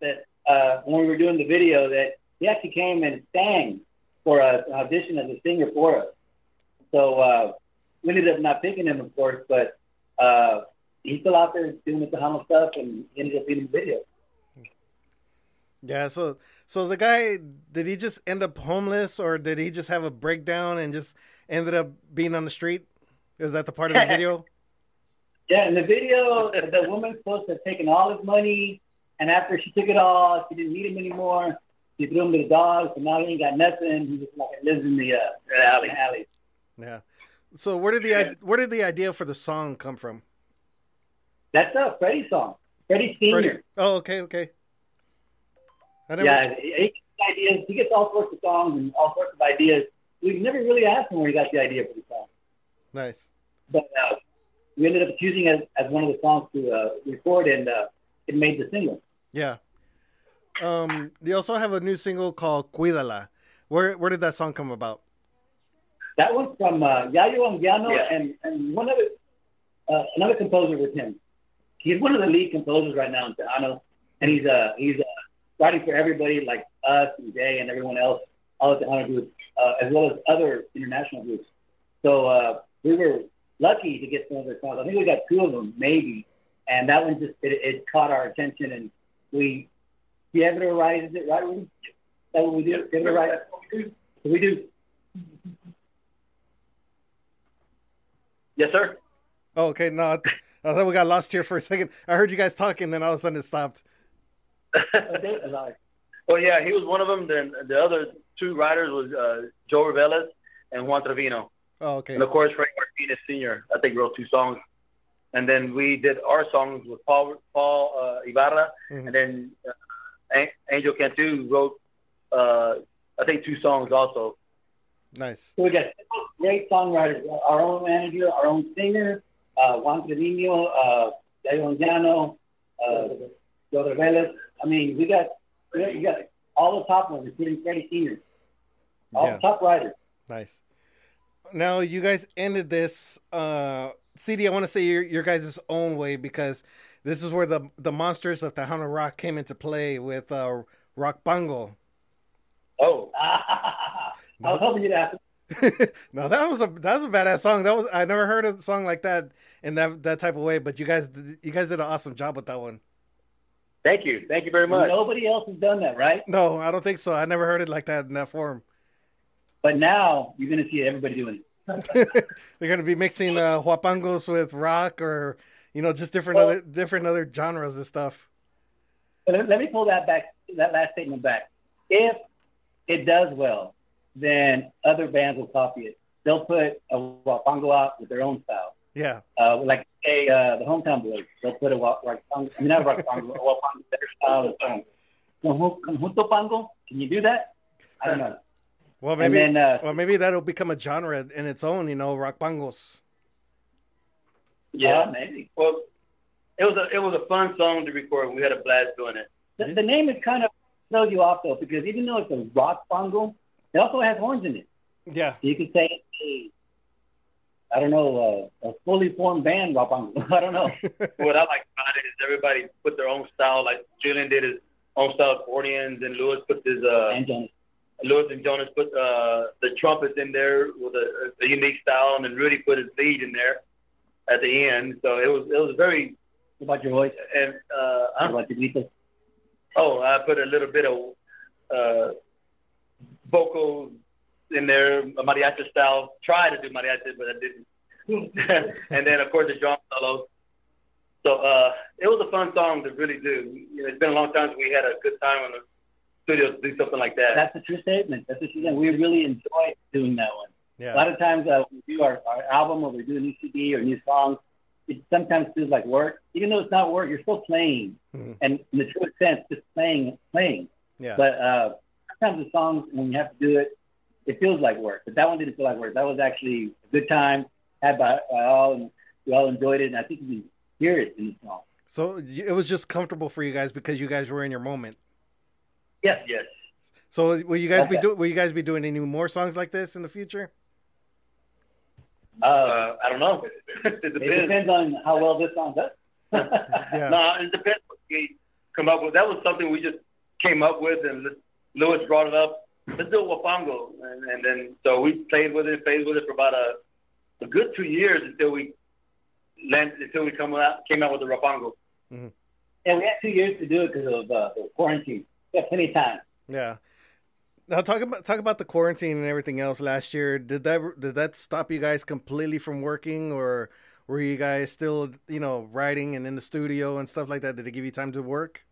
that 0.00 0.24
uh, 0.48 0.80
when 0.84 1.02
we 1.02 1.06
were 1.08 1.16
doing 1.18 1.36
the 1.36 1.44
video 1.44 1.88
that 1.88 2.14
he 2.40 2.48
actually 2.48 2.70
came 2.70 3.02
and 3.04 3.22
sang 3.34 3.80
for 4.28 4.40
a, 4.40 4.62
an 4.66 4.74
audition 4.74 5.16
as 5.16 5.24
a 5.30 5.40
singer 5.42 5.70
for 5.72 6.00
us. 6.00 6.08
So 6.92 7.14
uh, 7.14 7.52
we 8.02 8.10
ended 8.10 8.28
up 8.28 8.40
not 8.40 8.60
picking 8.60 8.86
him, 8.86 9.00
of 9.00 9.16
course, 9.16 9.42
but 9.48 9.78
uh, 10.18 10.64
he's 11.02 11.20
still 11.20 11.34
out 11.34 11.54
there 11.54 11.72
doing 11.86 12.00
the 12.00 12.08
Tejano 12.08 12.44
stuff, 12.44 12.72
and 12.76 13.06
he 13.14 13.22
ended 13.22 13.38
up 13.38 13.46
being 13.46 13.60
in 13.60 13.68
the 13.72 13.72
video. 13.72 14.00
Yeah. 15.82 16.08
So 16.08 16.36
so 16.66 16.86
the 16.86 16.98
guy 16.98 17.38
did 17.72 17.86
he 17.86 17.96
just 17.96 18.20
end 18.26 18.42
up 18.42 18.58
homeless 18.58 19.18
or 19.18 19.38
did 19.38 19.56
he 19.56 19.70
just 19.70 19.88
have 19.88 20.04
a 20.04 20.10
breakdown 20.10 20.76
and 20.76 20.92
just 20.92 21.14
ended 21.48 21.72
up 21.72 21.88
being 22.12 22.34
on 22.34 22.44
the 22.44 22.50
street? 22.50 22.84
Is 23.38 23.52
that 23.52 23.64
the 23.64 23.72
part 23.72 23.92
of 23.92 23.94
the 23.94 24.06
video? 24.06 24.44
Yeah, 25.50 25.66
in 25.66 25.72
the 25.72 25.80
video, 25.80 26.50
the 26.52 26.90
woman's 26.90 27.16
supposed 27.20 27.46
to 27.46 27.52
have 27.52 27.64
taken 27.64 27.88
all 27.88 28.14
his 28.14 28.22
money, 28.22 28.82
and 29.18 29.30
after 29.30 29.58
she 29.58 29.70
took 29.70 29.88
it 29.88 29.96
all, 29.96 30.44
she 30.46 30.54
didn't 30.54 30.74
need 30.74 30.84
him 30.84 30.98
anymore. 30.98 31.56
She 32.00 32.06
threw 32.06 32.26
him 32.26 32.32
to 32.32 32.38
the 32.38 32.48
dogs, 32.48 32.92
and 32.96 33.04
now 33.04 33.18
he 33.20 33.32
ain't 33.32 33.40
got 33.40 33.56
nothing. 33.56 34.06
He 34.06 34.16
just 34.18 34.36
like 34.36 34.48
lives 34.62 34.84
in 34.84 34.96
the 34.96 35.14
uh, 35.14 35.18
alley. 35.66 35.90
alley. 35.90 36.26
Yeah. 36.78 37.00
So 37.56 37.76
where 37.76 37.92
did 37.92 38.02
the 38.04 38.14
i- 38.14 38.34
where 38.40 38.56
did 38.56 38.70
the 38.70 38.84
idea 38.84 39.12
for 39.12 39.24
the 39.24 39.34
song 39.34 39.74
come 39.76 39.96
from? 39.96 40.22
That's 41.52 41.74
a 41.74 41.96
Freddie 41.98 42.26
song. 42.30 42.54
Freddie 42.86 43.16
Senior. 43.18 43.42
Freddie- 43.42 43.58
Oh, 43.76 43.94
okay, 43.96 44.20
okay. 44.22 44.50
I 46.08 46.16
never, 46.16 46.24
Yeah, 46.26 46.54
he, 46.60 46.72
he 46.72 46.82
gets 46.84 46.94
ideas. 47.30 47.64
He 47.68 47.74
gets 47.74 47.90
all 47.94 48.10
sorts 48.12 48.32
of 48.32 48.38
songs 48.44 48.78
and 48.78 48.92
all 48.98 49.14
sorts 49.16 49.32
of 49.34 49.40
ideas. 49.40 49.84
We've 50.22 50.40
never 50.40 50.58
really 50.58 50.84
asked 50.86 51.10
him 51.12 51.18
where 51.18 51.28
he 51.28 51.34
got 51.34 51.48
the 51.52 51.58
idea 51.60 51.84
for 51.84 51.94
the 51.94 52.02
song, 52.08 52.26
Nice. 52.92 53.26
but 53.70 53.84
uh, 54.02 54.16
we 54.76 54.86
ended 54.86 55.02
up 55.08 55.16
choosing 55.18 55.46
it 55.46 55.68
as, 55.78 55.86
as 55.86 55.90
one 55.92 56.04
of 56.04 56.10
the 56.10 56.18
songs 56.20 56.48
to 56.54 56.70
uh, 56.70 56.88
record, 57.06 57.46
and 57.48 57.68
uh, 57.68 57.86
it 58.26 58.34
made 58.34 58.58
the 58.60 58.68
single. 58.70 59.00
Yeah. 59.32 59.56
Um, 60.62 61.12
they 61.20 61.32
also 61.32 61.54
have 61.56 61.72
a 61.72 61.80
new 61.80 61.96
single 61.96 62.32
called 62.32 62.72
Cuídala. 62.72 63.28
Where 63.68 63.96
where 63.96 64.10
did 64.10 64.20
that 64.22 64.34
song 64.34 64.52
come 64.52 64.70
about? 64.70 65.02
That 66.16 66.34
one's 66.34 66.56
from 66.58 66.82
uh, 66.82 67.06
Yayo 67.06 67.40
Anguiano 67.48 67.94
Yeah. 67.94 68.08
and, 68.10 68.34
and 68.42 68.74
one 68.74 68.88
other 68.90 69.08
uh, 69.88 70.04
another 70.16 70.34
composer 70.34 70.76
with 70.76 70.94
him. 70.94 71.14
He's 71.78 72.00
one 72.00 72.14
of 72.14 72.20
the 72.20 72.26
lead 72.26 72.50
composers 72.50 72.96
right 72.96 73.10
now 73.10 73.26
in 73.26 73.34
Tejano, 73.34 73.80
and 74.20 74.30
he's 74.30 74.46
uh, 74.46 74.72
he's 74.76 74.98
uh, 74.98 75.04
writing 75.60 75.82
for 75.84 75.94
everybody 75.94 76.44
like 76.44 76.64
us 76.88 77.10
and 77.18 77.32
Jay 77.34 77.60
and 77.60 77.70
everyone 77.70 77.98
else, 77.98 78.20
all 78.58 78.76
the 78.78 78.84
Tejano 78.84 79.06
groups. 79.06 79.30
uh, 79.62 79.74
as 79.84 79.92
well 79.92 80.10
as 80.10 80.18
other 80.28 80.64
international 80.74 81.22
groups. 81.24 81.46
So 82.02 82.26
uh, 82.26 82.60
we 82.82 82.96
were 82.96 83.20
lucky 83.60 83.98
to 83.98 84.06
get 84.06 84.26
some 84.28 84.38
of 84.38 84.46
their 84.46 84.58
songs. 84.60 84.78
I 84.80 84.84
think 84.84 84.98
we 84.98 85.04
got 85.04 85.18
two 85.30 85.44
of 85.44 85.52
them, 85.52 85.74
maybe, 85.76 86.26
and 86.68 86.88
that 86.88 87.04
one 87.04 87.18
just 87.20 87.34
it, 87.42 87.52
it 87.62 87.84
caught 87.90 88.10
our 88.10 88.24
attention, 88.26 88.72
and 88.72 88.90
we 89.32 89.68
give 90.32 90.56
it 90.56 90.62
a. 90.62 91.04
Is 91.04 91.14
it 91.14 91.28
right? 91.28 91.68
That 92.34 92.42
what 92.42 92.54
we 92.54 92.64
do? 92.64 92.88
Give 92.90 93.02
it 93.02 93.06
a 93.06 93.12
right. 93.12 93.38
So 93.72 94.30
we 94.30 94.38
do. 94.38 94.64
Yes, 98.56 98.70
sir. 98.72 98.98
Oh, 99.56 99.66
okay. 99.66 99.90
No, 99.90 100.02
I, 100.04 100.18
I 100.64 100.74
thought 100.74 100.86
we 100.86 100.92
got 100.92 101.06
lost 101.06 101.32
here 101.32 101.44
for 101.44 101.56
a 101.56 101.60
second. 101.60 101.90
I 102.06 102.16
heard 102.16 102.30
you 102.30 102.36
guys 102.36 102.54
talking, 102.54 102.90
then 102.90 103.02
all 103.02 103.12
of 103.12 103.18
a 103.18 103.22
sudden 103.22 103.38
it 103.38 103.44
stopped. 103.44 103.82
oh 104.94 106.36
yeah, 106.36 106.62
he 106.64 106.72
was 106.72 106.84
one 106.84 107.00
of 107.00 107.08
them. 107.08 107.26
Then 107.26 107.52
the 107.66 107.80
other 107.80 108.08
two 108.38 108.54
riders 108.54 108.90
was 108.90 109.12
uh, 109.12 109.48
Joe 109.70 109.84
Reveles 109.84 110.28
and 110.72 110.86
Juan 110.86 111.04
Trevino. 111.04 111.50
Oh, 111.80 111.96
okay. 111.98 112.14
And 112.14 112.22
of 112.22 112.30
course, 112.30 112.52
Frank 112.54 112.70
Martinez 112.76 113.18
Sr. 113.26 113.64
I 113.74 113.78
think 113.78 113.96
wrote 113.96 114.16
two 114.16 114.26
songs, 114.26 114.58
and 115.32 115.48
then 115.48 115.74
we 115.74 115.96
did 115.96 116.18
our 116.28 116.44
songs 116.50 116.84
with 116.86 117.04
Paul 117.06 117.36
Paul 117.54 117.94
uh, 117.98 118.28
Ibarra, 118.28 118.70
mm-hmm. 118.90 119.06
and 119.06 119.14
then 119.14 119.50
uh, 119.66 119.72
Angel 120.70 120.92
Cantu 120.94 121.48
wrote 121.50 121.80
uh, 122.32 122.74
I 123.18 123.24
think 123.24 123.44
two 123.44 123.60
songs 123.60 123.92
also. 123.92 124.36
Nice. 125.16 125.52
So 125.56 125.64
we 125.64 125.70
got 125.70 125.86
great 126.38 126.70
songwriters. 126.70 127.22
Our 127.46 127.60
own 127.60 127.84
manager, 127.84 128.30
our 128.30 128.46
own 128.46 128.66
singer, 128.76 129.22
uh, 129.56 129.76
Juan 129.78 130.06
Trevino, 130.06 130.66
uh, 130.66 131.10
Yayo 131.46 131.76
Anguiano, 131.76 132.36
uh, 132.86 133.14
Joe 133.72 133.88
Reveles. 133.88 134.34
I 134.62 134.66
mean, 134.66 134.96
we 134.96 135.06
got 135.06 135.26
we 135.74 136.02
got 136.02 136.16
all 136.56 136.80
the 136.80 136.84
top 136.84 137.10
ones, 137.10 137.26
including 137.26 137.62
Freddie 137.62 137.88
Senior. 137.90 138.20
All 139.14 139.26
yeah. 139.26 139.34
the 139.34 139.40
top 139.40 139.62
writers. 139.62 139.92
Nice. 140.28 140.58
Now 141.52 141.80
you 141.80 142.02
guys 142.02 142.26
ended 142.36 142.68
this 142.68 143.18
uh, 143.32 143.90
CD. 144.16 144.46
I 144.46 144.50
want 144.50 144.64
to 144.64 144.68
say 144.68 144.82
your 144.82 145.02
your 145.02 145.22
guys' 145.22 145.58
own 145.68 145.96
way 145.96 146.16
because 146.16 146.62
this 147.04 147.22
is 147.22 147.32
where 147.32 147.46
the 147.46 147.70
the 147.78 147.92
monsters 147.92 148.42
of 148.42 148.54
Tejano 148.54 148.92
Rock 148.92 149.16
came 149.16 149.38
into 149.38 149.54
play 149.54 149.98
with 149.98 150.30
uh, 150.32 150.62
Rock 150.96 151.24
Pango. 151.24 151.76
Oh, 152.80 153.10
I 154.44 154.52
was 154.52 154.60
hoping 154.60 154.82
you'd 154.84 154.92
ask. 154.92 155.16
no, 156.12 156.28
that 156.28 156.48
was 156.48 156.60
a 156.60 156.66
that 156.66 156.94
was 156.94 157.04
a 157.04 157.08
badass 157.08 157.40
song. 157.40 157.62
That 157.62 157.76
was 157.76 157.86
I 157.92 158.04
never 158.04 158.26
heard 158.26 158.44
a 158.44 158.60
song 158.60 158.84
like 158.84 159.02
that 159.02 159.30
in 159.62 159.74
that 159.76 160.02
that 160.02 160.18
type 160.18 160.36
of 160.36 160.42
way. 160.42 160.58
But 160.58 160.78
you 160.78 160.86
guys 160.86 161.08
you 161.42 161.50
guys 161.50 161.70
did 161.70 161.80
an 161.80 161.86
awesome 161.86 162.14
job 162.14 162.36
with 162.36 162.46
that 162.46 162.60
one. 162.60 162.80
Thank 163.84 164.04
you, 164.04 164.26
thank 164.28 164.44
you 164.44 164.50
very 164.50 164.66
much. 164.66 164.88
Nobody 164.88 165.26
else 165.26 165.48
has 165.48 165.56
done 165.56 165.80
that, 165.80 165.96
right? 165.96 166.22
No, 166.28 166.58
I 166.58 166.70
don't 166.70 166.84
think 166.84 166.98
so. 166.98 167.14
I 167.14 167.24
never 167.24 167.46
heard 167.46 167.62
it 167.62 167.68
like 167.68 167.86
that 167.86 168.06
in 168.06 168.14
that 168.14 168.28
form. 168.28 168.62
But 169.62 169.76
now 169.78 170.34
you're 170.36 170.50
going 170.50 170.62
to 170.62 170.70
see 170.70 170.82
everybody 170.82 171.14
doing 171.14 171.36
it. 171.36 171.44
They're 172.58 172.68
going 172.68 172.80
to 172.80 172.84
be 172.84 172.94
mixing 172.94 173.38
uh, 173.38 173.62
huapangos 173.62 174.28
with 174.28 174.52
rock, 174.52 175.00
or 175.00 175.38
you 175.72 175.82
know, 175.82 175.92
just 175.92 176.12
different 176.12 176.36
well, 176.36 176.50
other 176.50 176.60
different 176.60 177.06
other 177.06 177.30
genres 177.32 177.76
and 177.76 177.86
stuff. 177.86 178.28
Let, 179.26 179.48
let 179.48 179.58
me 179.58 179.66
pull 179.66 179.84
that 179.86 180.06
back, 180.06 180.34
that 180.56 180.72
last 180.72 180.92
statement 180.92 181.22
back. 181.22 181.50
If 181.90 182.16
it 182.86 183.04
does 183.04 183.28
well, 183.32 183.74
then 184.16 184.72
other 184.84 185.06
bands 185.06 185.38
will 185.38 185.46
copy 185.46 185.82
it. 185.82 185.98
They'll 186.24 186.44
put 186.44 186.80
a 186.90 186.96
huapango 186.96 187.74
out 187.74 188.00
with 188.00 188.08
their 188.08 188.22
own 188.22 188.42
style. 188.44 188.74
Yeah. 188.94 189.20
Uh, 189.40 189.58
like 189.58 189.86
a 190.06 190.28
uh, 190.28 190.56
the 190.56 190.64
hometown 190.64 191.02
boys, 191.02 191.24
they'll 191.42 191.54
put 191.54 191.72
a 191.72 191.76
huapango. 191.76 192.20
I 192.34 192.40
mean, 192.60 192.68
not 192.68 192.82
huapango, 192.82 193.34
a 193.34 193.38
huapango 193.38 193.82
their 193.90 194.08
style. 194.16 194.54
Conjunto 195.44 196.30
pango. 196.30 196.70
Can 196.88 197.00
you 197.00 197.08
do 197.08 197.20
that? 197.20 197.52
I 198.02 198.08
don't 198.08 198.18
know. 198.18 198.36
Well, 199.00 199.16
maybe. 199.16 199.34
Then, 199.34 199.56
uh, 199.56 199.78
well, 199.82 199.94
maybe 199.94 200.16
that'll 200.16 200.40
become 200.40 200.70
a 200.70 200.78
genre 200.78 201.26
in 201.34 201.46
its 201.46 201.62
own. 201.62 201.88
You 201.88 201.94
know, 201.94 202.16
rock 202.16 202.38
pangos. 202.38 203.00
Yeah, 204.72 205.00
uh, 205.00 205.10
maybe. 205.10 205.50
Well, 205.56 205.82
it 206.58 206.64
was 206.64 206.76
a 206.76 206.94
it 206.94 206.98
was 206.98 207.14
a 207.14 207.26
fun 207.26 207.54
song 207.56 207.86
to 207.86 207.92
record. 207.92 208.34
We 208.34 208.42
had 208.42 208.52
a 208.52 208.60
blast 208.62 208.90
doing 208.96 209.16
it. 209.16 209.30
The, 209.58 209.74
the 209.74 209.82
name 209.82 210.08
is 210.08 210.16
kind 210.24 210.44
of 210.44 210.50
throws 210.90 211.10
you 211.10 211.22
off 211.22 211.40
though, 211.42 211.56
because 211.58 211.84
even 211.84 212.06
though 212.06 212.18
it's 212.18 212.30
a 212.30 212.46
rock 212.54 212.84
pango, 212.90 213.34
it 213.72 213.78
also 213.78 214.00
has 214.00 214.18
horns 214.18 214.44
in 214.44 214.56
it. 214.56 214.68
Yeah. 215.06 215.32
So 215.32 215.38
you 215.42 215.56
could 215.56 215.72
say 215.72 216.02
a, 216.22 216.50
I 217.74 217.80
don't 217.80 217.90
know, 217.90 218.50
uh, 218.62 218.68
a 218.68 218.72
fully 218.84 219.10
formed 219.10 219.44
band 219.44 219.74
rock 219.74 219.90
pango. 219.90 220.26
I 220.34 220.40
don't 220.40 220.52
know. 220.52 220.70
what 221.16 221.36
I 221.36 221.44
like 221.44 221.66
about 221.74 221.96
it 221.96 222.06
is 222.06 222.14
everybody 222.22 222.66
put 222.82 222.96
their 222.96 223.08
own 223.08 223.26
style. 223.34 223.64
Like 223.64 223.86
Julian 224.02 224.28
did 224.28 224.42
his 224.42 224.54
own 224.96 225.14
style 225.14 225.38
accordions, 225.40 226.02
and 226.02 226.16
Lewis 226.16 226.40
put 226.48 226.62
his 226.64 226.82
uh, 226.82 227.10
and 227.10 227.26
Jonas. 227.26 227.50
Lewis 228.04 228.26
and 228.30 228.44
Jonas 228.44 228.68
put 228.76 228.86
uh, 228.94 229.46
the 229.60 229.70
trumpets 229.76 230.14
in 230.18 230.30
there 230.30 230.68
with 230.78 230.94
a, 230.94 231.32
a 231.42 231.48
unique 231.48 231.80
style, 231.82 232.14
and 232.14 232.24
then 232.24 232.36
Rudy 232.36 232.58
put 232.58 232.78
his 232.78 232.86
lead 232.96 233.22
in 233.22 233.32
there 233.32 233.62
at 234.30 234.40
the 234.40 234.68
end. 234.68 234.96
So 235.02 235.18
it 235.18 235.26
was 235.26 235.48
it 235.50 235.58
was 235.58 235.74
very. 235.76 236.14
What 236.58 236.74
about 236.74 236.84
your 236.84 236.92
voice? 236.92 237.12
And 237.36 237.54
uh, 237.76 238.06
what 238.18 238.30
about 238.30 238.50
your 238.50 238.72
voice? 238.72 238.90
Oh, 239.76 240.02
I 240.02 240.18
put 240.26 240.38
a 240.38 240.44
little 240.44 240.72
bit 240.72 240.86
of 240.86 241.14
uh, 241.74 242.14
vocals 243.30 243.92
in 244.50 244.66
there, 244.66 245.00
a 245.00 245.22
mariachi 245.22 245.70
style. 245.70 246.14
Tried 246.24 246.50
to 246.50 246.60
do 246.60 246.74
mariachi, 246.74 247.16
but 247.16 247.26
I 247.28 247.34
didn't. 247.40 247.66
and 248.90 249.06
then 249.06 249.20
of 249.20 249.30
course 249.30 249.48
the 249.48 249.58
drum 249.58 249.76
solos. 249.92 250.26
So 251.22 251.36
uh, 251.36 251.72
it 251.98 252.06
was 252.06 252.24
a 252.26 252.30
fun 252.30 252.52
song 252.54 252.82
to 252.84 252.90
really 252.92 253.18
do. 253.18 253.66
You 253.74 253.82
know, 253.82 253.88
it's 253.88 253.98
been 253.98 254.10
a 254.10 254.14
long 254.14 254.32
time 254.32 254.48
since 254.48 254.58
we 254.58 254.72
had 254.72 254.84
a 254.84 254.94
good 255.02 255.20
time 255.20 255.44
on 255.44 255.52
the 255.52 255.58
studio 256.24 256.52
to 256.52 256.60
do 256.60 256.76
something 256.76 256.98
like 256.98 257.16
that. 257.16 257.34
That's 257.34 257.54
a 257.56 257.60
true 257.60 257.80
statement. 257.82 258.24
That's 258.28 258.40
a 258.42 258.46
true 258.46 258.62
statement. 258.62 258.76
We 258.76 258.90
really 258.90 259.24
enjoy 259.24 259.74
doing 259.92 260.16
that 260.16 260.30
one. 260.34 260.48
Yeah. 260.78 260.94
A 260.94 260.96
lot 260.96 261.08
of 261.08 261.18
times 261.18 261.48
uh, 261.48 261.64
we 261.70 261.96
do 261.96 262.02
our, 262.02 262.22
our 262.26 262.42
album 262.44 262.84
or 262.84 262.90
we 262.90 263.02
do 263.02 263.16
a 263.16 263.20
new 263.20 263.34
CD 263.40 263.74
or 263.74 263.82
new 263.82 264.00
songs. 264.06 264.38
It 264.86 265.02
sometimes 265.10 265.48
feels 265.54 265.68
like 265.68 265.84
work, 265.84 266.22
even 266.34 266.48
though 266.48 266.60
it's 266.60 266.70
not 266.70 266.92
work. 266.92 267.10
You're 267.10 267.20
still 267.20 267.42
playing, 267.42 267.96
mm-hmm. 268.16 268.32
and 268.40 268.58
in 268.72 268.78
the 268.78 268.86
truest 268.86 269.18
sense, 269.18 269.40
just 269.52 269.62
playing, 269.74 270.16
playing. 270.32 270.68
Yeah. 270.98 271.14
But 271.16 271.34
uh, 271.34 271.74
sometimes 272.18 272.46
the 272.46 272.50
songs, 272.50 272.88
when 272.92 273.12
you 273.12 273.18
have 273.18 273.30
to 273.32 273.36
do 273.38 273.58
it, 273.58 273.76
it 274.24 274.40
feels 274.40 274.60
like 274.60 274.78
work. 274.78 275.02
But 275.04 275.14
that 275.16 275.28
one 275.28 275.38
didn't 275.38 275.56
feel 275.56 275.66
like 275.66 275.76
work. 275.76 275.94
That 275.94 276.06
was 276.06 276.18
actually 276.20 276.70
a 276.88 276.92
good 276.92 277.08
time 277.08 277.46
had 277.82 277.98
by, 277.98 278.20
by 278.30 278.44
all, 278.44 278.74
and 278.74 278.90
we 279.26 279.34
all 279.34 279.48
enjoyed 279.48 279.80
it. 279.80 279.86
And 279.86 279.96
I 279.96 280.02
think 280.04 280.20
you 280.22 280.26
can 280.26 280.44
hear 280.78 280.98
it 280.98 281.14
in 281.18 281.26
the 281.26 281.36
song. 281.44 281.60
So 281.86 282.18
it 282.18 282.52
was 282.52 282.68
just 282.68 282.88
comfortable 282.88 283.28
for 283.28 283.42
you 283.42 283.52
guys 283.52 283.72
because 283.72 284.00
you 284.00 284.06
guys 284.06 284.30
were 284.30 284.44
in 284.44 284.50
your 284.50 284.60
moment. 284.60 284.96
Yes, 286.02 286.22
yes. 286.28 286.44
So 287.10 287.42
will 287.42 287.56
you 287.56 287.68
guys 287.68 287.82
okay. 287.82 287.96
be 287.96 287.98
doing? 287.98 288.18
Will 288.18 288.26
you 288.26 288.34
guys 288.34 288.52
be 288.52 288.62
doing 288.62 288.84
any 288.84 289.00
more 289.00 289.28
songs 289.28 289.56
like 289.56 289.70
this 289.70 289.96
in 289.96 290.02
the 290.02 290.08
future? 290.08 290.50
Uh, 292.42 292.96
I 293.04 293.08
don't 293.10 293.20
know. 293.20 293.44
it, 293.84 294.02
depends. 294.02 294.14
it 294.14 294.42
depends 294.42 294.68
on 294.68 294.96
how 295.04 295.18
well 295.18 295.38
this 295.38 295.50
song 295.54 295.74
does. 295.74 295.90
yeah. 296.32 297.08
No, 297.08 297.34
it 297.40 297.50
depends 297.50 297.80
what 297.86 297.98
we 298.10 298.36
come 298.76 298.88
up 298.88 299.02
with. 299.02 299.14
That 299.14 299.26
was 299.26 299.40
something 299.42 299.70
we 299.70 299.80
just 299.80 299.98
came 300.40 300.62
up 300.62 300.80
with, 300.80 301.04
and 301.04 301.26
Lewis 301.74 302.02
brought 302.06 302.26
it 302.26 302.34
up. 302.34 302.64
Let's 302.86 303.10
do 303.10 303.20
a 303.20 303.36
huapango, 303.36 303.90
and, 304.02 304.24
and 304.30 304.44
then 304.44 304.76
so 304.82 305.00
we 305.00 305.24
played 305.30 305.52
with 305.52 305.66
it, 305.66 305.84
played 305.84 306.06
with 306.06 306.16
it 306.16 306.24
for 306.26 306.32
about 306.32 306.54
a 306.54 306.74
a 307.40 307.46
good 307.46 307.72
two 307.76 307.84
years 307.84 308.22
until 308.24 308.50
we 308.50 308.72
landed, 309.70 310.00
until 310.00 310.24
we 310.24 310.30
come 310.32 310.54
out 310.54 310.80
came 310.88 311.02
out 311.02 311.12
with 311.12 311.20
the 311.20 311.26
huapango. 311.26 311.72
Mm-hmm. 312.12 312.28
And 312.86 312.98
we 312.98 313.04
had 313.04 313.14
two 313.20 313.28
years 313.28 313.58
to 313.60 313.66
do 313.66 313.82
it 313.82 313.92
because 313.92 314.06
of 314.06 314.30
uh, 314.30 314.50
the 314.56 314.70
quarantine. 314.74 315.24
Yeah, 315.52 315.62
plenty 315.68 315.88
of 315.88 315.94
time. 315.94 316.20
Yeah. 316.48 316.76
Now 317.68 317.82
talk 317.82 318.00
about 318.00 318.24
talk 318.24 318.38
about 318.38 318.56
the 318.56 318.64
quarantine 318.64 319.18
and 319.18 319.26
everything 319.26 319.60
else 319.60 319.78
last 319.78 320.14
year. 320.14 320.38
Did 320.38 320.64
that 320.64 320.80
did 320.98 321.14
that 321.16 321.36
stop 321.36 321.70
you 321.70 321.78
guys 321.78 322.02
completely 322.02 322.58
from 322.58 322.80
working, 322.80 323.30
or 323.30 323.68
were 324.06 324.22
you 324.22 324.38
guys 324.38 324.72
still 324.72 325.10
you 325.28 325.38
know 325.38 325.68
writing 325.70 326.16
and 326.16 326.26
in 326.26 326.34
the 326.34 326.40
studio 326.40 326.98
and 326.98 327.08
stuff 327.08 327.28
like 327.28 327.42
that? 327.42 327.56
Did 327.56 327.66
it 327.66 327.72
give 327.72 327.84
you 327.84 327.90
time 327.90 328.12
to 328.12 328.22
work? 328.22 328.64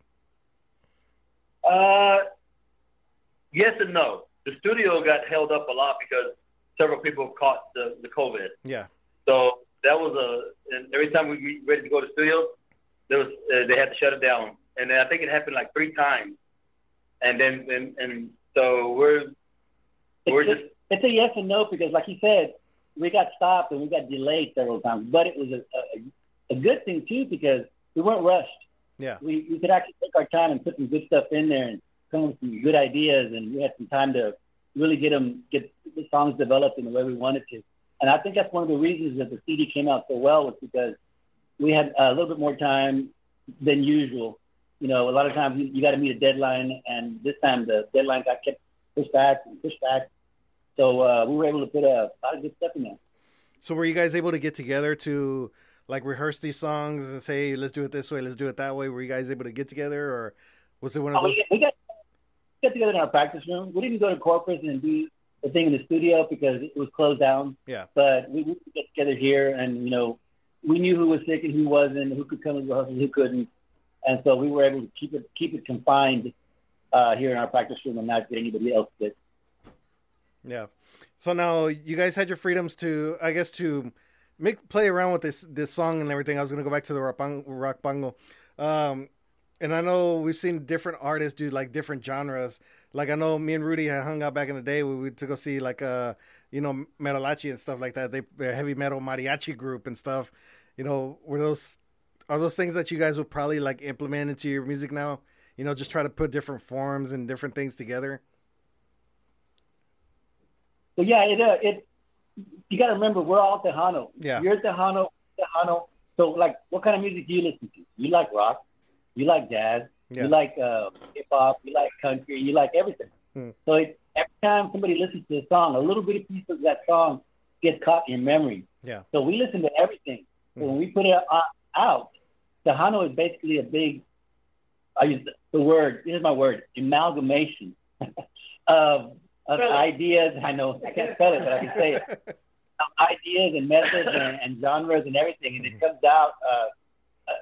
Uh, 1.63 2.17
yes 3.51 3.73
and 3.79 3.93
no. 3.93 4.23
The 4.45 4.53
studio 4.59 5.03
got 5.03 5.27
held 5.29 5.51
up 5.51 5.67
a 5.69 5.73
lot 5.73 5.97
because 5.99 6.33
several 6.77 6.99
people 6.99 7.33
caught 7.37 7.73
the, 7.75 7.97
the 8.01 8.07
COVID. 8.07 8.47
Yeah. 8.63 8.85
So 9.27 9.59
that 9.83 9.99
was 9.99 10.15
a, 10.15 10.75
and 10.75 10.93
every 10.93 11.09
time 11.09 11.27
we 11.27 11.35
were 11.37 11.73
ready 11.73 11.83
to 11.83 11.89
go 11.89 11.99
to 11.99 12.07
the 12.07 12.13
studio, 12.13 12.47
there 13.09 13.19
was 13.19 13.27
uh, 13.27 13.67
they 13.67 13.77
had 13.77 13.89
to 13.89 13.95
shut 13.99 14.13
it 14.13 14.21
down, 14.21 14.57
and 14.77 14.91
I 14.91 15.05
think 15.05 15.21
it 15.21 15.29
happened 15.29 15.55
like 15.55 15.71
three 15.73 15.93
times, 15.93 16.33
and 17.21 17.39
then 17.39 17.67
and 17.69 17.95
and 17.97 18.29
so 18.57 18.93
we're 18.93 19.25
we're 20.25 20.41
it's 20.41 20.51
just 20.51 20.63
a, 20.63 20.95
it's 20.95 21.03
a 21.03 21.09
yes 21.09 21.31
and 21.35 21.47
no 21.47 21.65
because 21.69 21.91
like 21.91 22.07
you 22.07 22.17
said, 22.19 22.53
we 22.97 23.09
got 23.09 23.27
stopped 23.35 23.71
and 23.71 23.81
we 23.81 23.87
got 23.87 24.09
delayed 24.09 24.53
several 24.55 24.81
times, 24.81 25.07
but 25.11 25.27
it 25.27 25.37
was 25.37 25.49
a, 25.51 25.61
a, 25.77 26.57
a 26.57 26.59
good 26.59 26.83
thing 26.85 27.05
too 27.07 27.25
because 27.25 27.65
we 27.95 28.01
weren't 28.01 28.23
rushed. 28.23 28.49
Yeah. 28.97 29.17
We, 29.21 29.45
we 29.49 29.59
could 29.59 29.69
actually 29.69 29.93
take 30.01 30.15
our 30.15 30.25
time 30.25 30.51
and 30.51 30.63
put 30.63 30.75
some 30.75 30.87
good 30.87 31.05
stuff 31.05 31.25
in 31.31 31.49
there 31.49 31.67
and 31.67 31.81
come 32.09 32.23
up 32.23 32.29
with 32.29 32.39
some 32.39 32.61
good 32.63 32.73
ideas, 32.73 33.31
and 33.33 33.53
we 33.53 33.61
had 33.61 33.73
some 33.77 33.87
time 33.87 34.13
to 34.13 34.35
really 34.75 34.97
get 34.97 35.11
them 35.11 35.43
get 35.51 35.71
the 35.95 36.07
songs 36.09 36.37
developed 36.37 36.79
in 36.79 36.85
the 36.85 36.91
way 36.91 37.03
we 37.03 37.13
wanted 37.13 37.43
to. 37.49 37.61
And 38.01 38.09
I 38.09 38.17
think 38.17 38.35
that's 38.35 38.51
one 38.51 38.63
of 38.63 38.69
the 38.69 38.77
reasons 38.77 39.17
that 39.19 39.29
the 39.29 39.39
CD 39.45 39.69
came 39.71 39.87
out 39.87 40.05
so 40.07 40.17
well 40.17 40.45
was 40.45 40.55
because 40.61 40.95
we 41.59 41.71
had 41.71 41.93
a 41.97 42.09
little 42.09 42.27
bit 42.27 42.39
more 42.39 42.55
time 42.55 43.09
than 43.61 43.83
usual. 43.83 44.39
You 44.79 44.87
know, 44.87 45.09
a 45.09 45.11
lot 45.11 45.25
of 45.25 45.33
times 45.33 45.59
you, 45.59 45.65
you 45.65 45.81
got 45.81 45.91
to 45.91 45.97
meet 45.97 46.15
a 46.15 46.19
deadline, 46.19 46.81
and 46.87 47.19
this 47.23 47.35
time 47.43 47.65
the 47.65 47.87
deadline 47.93 48.23
got 48.23 48.37
kept 48.45 48.59
pushed 48.95 49.11
back 49.11 49.41
and 49.45 49.61
pushed 49.61 49.81
back. 49.81 50.09
So 50.75 51.01
uh, 51.01 51.25
we 51.25 51.35
were 51.35 51.45
able 51.45 51.61
to 51.61 51.67
put 51.67 51.83
a 51.83 52.11
lot 52.23 52.35
of 52.35 52.41
good 52.43 52.55
stuff 52.57 52.71
in 52.75 52.83
there. 52.83 52.97
So 53.59 53.73
were 53.73 53.85
you 53.85 53.95
guys 53.95 54.13
able 54.13 54.31
to 54.31 54.39
get 54.39 54.53
together 54.53 54.93
to 54.95 55.51
like 55.87 56.05
rehearse 56.05 56.37
these 56.39 56.57
songs 56.57 57.07
and 57.07 57.23
say, 57.23 57.55
let's 57.55 57.73
do 57.73 57.83
it 57.83 57.91
this 57.91 58.11
way, 58.11 58.21
let's 58.21 58.35
do 58.35 58.47
it 58.47 58.57
that 58.57 58.75
way? 58.75 58.87
Were 58.89 59.01
you 59.01 59.09
guys 59.09 59.31
able 59.31 59.45
to 59.45 59.51
get 59.51 59.67
together, 59.67 60.11
or 60.11 60.33
was 60.81 60.95
it 60.95 60.99
one 60.99 61.15
of 61.15 61.23
Oh, 61.23 61.27
those? 61.27 61.37
we, 61.49 61.59
got 61.59 61.73
we 62.61 62.67
got 62.69 62.73
together 62.73 62.91
in 62.91 62.97
our 62.97 63.07
practice 63.07 63.43
room. 63.47 63.71
We 63.73 63.81
didn't 63.81 63.99
go 63.99 64.09
to 64.09 64.17
Corpus 64.17 64.59
and 64.61 64.81
do 64.81 65.07
the 65.43 65.49
thing 65.49 65.67
in 65.67 65.71
the 65.73 65.83
studio 65.85 66.27
because 66.29 66.61
it 66.61 66.77
was 66.77 66.89
closed 66.95 67.19
down. 67.19 67.57
Yeah. 67.65 67.85
But 67.95 68.29
we, 68.29 68.43
we 68.43 68.55
get 68.75 68.85
together 68.93 69.15
here, 69.15 69.55
and 69.55 69.83
you 69.83 69.89
know, 69.89 70.19
we 70.63 70.77
knew 70.77 70.95
who 70.95 71.07
was 71.07 71.21
sick 71.25 71.43
and 71.43 71.53
who 71.53 71.67
wasn't, 71.67 72.13
who 72.13 72.25
could 72.25 72.43
come 72.43 72.55
to 72.55 72.61
rehearsal, 72.61 72.93
who 72.93 73.07
couldn't, 73.07 73.47
and 74.07 74.21
so 74.23 74.35
we 74.35 74.47
were 74.47 74.63
able 74.63 74.81
to 74.81 74.91
keep 74.99 75.13
it 75.13 75.29
keep 75.37 75.53
it 75.53 75.65
confined 75.65 76.33
uh, 76.93 77.15
here 77.15 77.31
in 77.31 77.37
our 77.37 77.47
practice 77.47 77.77
room 77.85 77.97
and 77.97 78.07
not 78.07 78.29
get 78.29 78.39
anybody 78.39 78.73
else 78.73 78.89
sick. 78.99 79.15
Yeah. 80.43 80.67
So 81.19 81.33
now 81.33 81.67
you 81.67 81.95
guys 81.97 82.15
had 82.15 82.29
your 82.29 82.37
freedoms 82.37 82.75
to, 82.75 83.17
I 83.21 83.33
guess, 83.33 83.51
to 83.51 83.91
make 84.39 84.69
play 84.69 84.87
around 84.87 85.11
with 85.11 85.21
this 85.21 85.41
this 85.49 85.71
song 85.71 86.01
and 86.01 86.11
everything. 86.11 86.37
I 86.39 86.41
was 86.41 86.49
gonna 86.49 86.63
go 86.63 86.69
back 86.69 86.85
to 86.85 86.93
the 86.93 87.01
rock, 87.01 87.17
bang, 87.17 87.43
rock 87.45 87.81
bango, 87.81 88.15
um, 88.57 89.09
and 89.59 89.75
I 89.75 89.81
know 89.81 90.21
we've 90.21 90.35
seen 90.35 90.65
different 90.65 90.99
artists 91.01 91.37
do 91.37 91.49
like 91.49 91.71
different 91.71 92.05
genres. 92.05 92.59
Like 92.93 93.09
I 93.09 93.15
know 93.15 93.37
me 93.37 93.55
and 93.55 93.65
Rudy 93.65 93.87
had 93.87 94.03
hung 94.03 94.23
out 94.23 94.33
back 94.33 94.47
in 94.49 94.55
the 94.55 94.61
day. 94.61 94.83
We 94.83 94.95
went 94.95 95.17
to 95.17 95.27
go 95.27 95.35
see 95.35 95.59
like 95.59 95.81
uh 95.81 96.13
you 96.51 96.61
know 96.61 96.85
Metalachi 96.99 97.49
and 97.49 97.59
stuff 97.59 97.81
like 97.81 97.95
that. 97.95 98.11
They 98.11 98.21
they're 98.37 98.51
a 98.51 98.55
heavy 98.55 98.75
metal 98.75 99.01
mariachi 99.01 99.57
group 99.57 99.85
and 99.85 99.97
stuff. 99.97 100.31
You 100.77 100.83
know, 100.83 101.17
were 101.25 101.39
those 101.39 101.77
are 102.29 102.39
those 102.39 102.55
things 102.55 102.75
that 102.75 102.91
you 102.91 102.97
guys 102.97 103.17
would 103.17 103.29
probably 103.29 103.59
like 103.59 103.81
implement 103.81 104.29
into 104.29 104.49
your 104.49 104.65
music 104.65 104.91
now? 104.91 105.21
You 105.55 105.63
know, 105.65 105.73
just 105.73 105.91
try 105.91 106.03
to 106.03 106.09
put 106.09 106.31
different 106.31 106.61
forms 106.61 107.11
and 107.11 107.27
different 107.27 107.55
things 107.55 107.75
together. 107.75 108.21
But 110.95 111.05
yeah, 111.07 111.23
it 111.25 111.41
uh, 111.41 111.57
it 111.61 111.87
you 112.69 112.77
got 112.77 112.87
to 112.87 112.93
remember 112.93 113.21
we're 113.21 113.39
all 113.39 113.61
Tejano. 113.63 114.09
Yeah. 114.19 114.41
You're 114.41 114.57
Tejano, 114.57 115.09
Tejano. 115.39 115.87
So 116.17 116.31
like, 116.31 116.57
what 116.69 116.83
kind 116.83 116.95
of 116.95 117.01
music 117.01 117.27
do 117.27 117.33
you 117.33 117.41
listen 117.43 117.69
to? 117.75 117.81
You 117.97 118.09
like 118.09 118.31
rock, 118.33 118.65
you 119.15 119.25
like 119.25 119.49
jazz, 119.49 119.83
Yeah. 120.09 120.23
you 120.23 120.27
like 120.29 120.55
uh, 120.61 120.89
hip 121.15 121.27
hop, 121.31 121.59
you 121.63 121.73
like 121.73 121.89
country, 122.01 122.39
you 122.39 122.53
like 122.53 122.71
everything. 122.75 123.07
Hmm. 123.33 123.49
So 123.65 123.73
it, 123.75 123.99
every 124.15 124.31
time 124.43 124.69
somebody 124.71 124.99
listens 124.99 125.23
to 125.29 125.37
a 125.37 125.47
song, 125.47 125.75
a 125.75 125.79
little 125.79 126.03
bitty 126.03 126.25
piece 126.31 126.43
of 126.49 126.61
that 126.61 126.81
song 126.87 127.21
gets 127.61 127.83
caught 127.83 128.03
in 128.07 128.23
memory. 128.23 128.65
Yeah. 128.83 129.03
So 129.11 129.21
we 129.21 129.37
listen 129.37 129.61
to 129.61 129.69
everything. 129.79 130.25
So 130.57 130.65
when 130.65 130.77
we 130.77 130.87
put 130.87 131.05
it 131.05 131.15
uh, 131.31 131.41
out, 131.75 132.09
Tejano 132.67 133.09
is 133.09 133.15
basically 133.15 133.57
a 133.59 133.63
big. 133.63 134.01
I 134.99 135.05
use 135.05 135.23
the- 135.25 135.35
the 135.51 135.61
word. 135.61 136.01
Here's 136.05 136.21
my 136.21 136.31
word: 136.31 136.63
amalgamation 136.77 137.75
of 138.67 139.17
of 139.47 139.59
ideas. 139.61 140.37
I 140.43 140.51
know 140.51 140.81
I 140.85 140.91
can't 140.91 141.15
spell 141.15 141.33
it, 141.33 141.39
but 141.39 141.53
I 141.53 141.59
can 141.65 141.73
say 141.77 141.93
it. 141.93 142.37
Of 142.79 142.85
ideas 143.09 143.55
and 143.57 143.67
methods 143.67 144.07
and, 144.13 144.39
and 144.39 144.61
genres 144.61 145.03
and 145.07 145.15
everything, 145.15 145.55
and 145.55 145.65
it 145.65 145.79
comes 145.81 145.97
out 146.07 146.33
uh, 146.47 146.65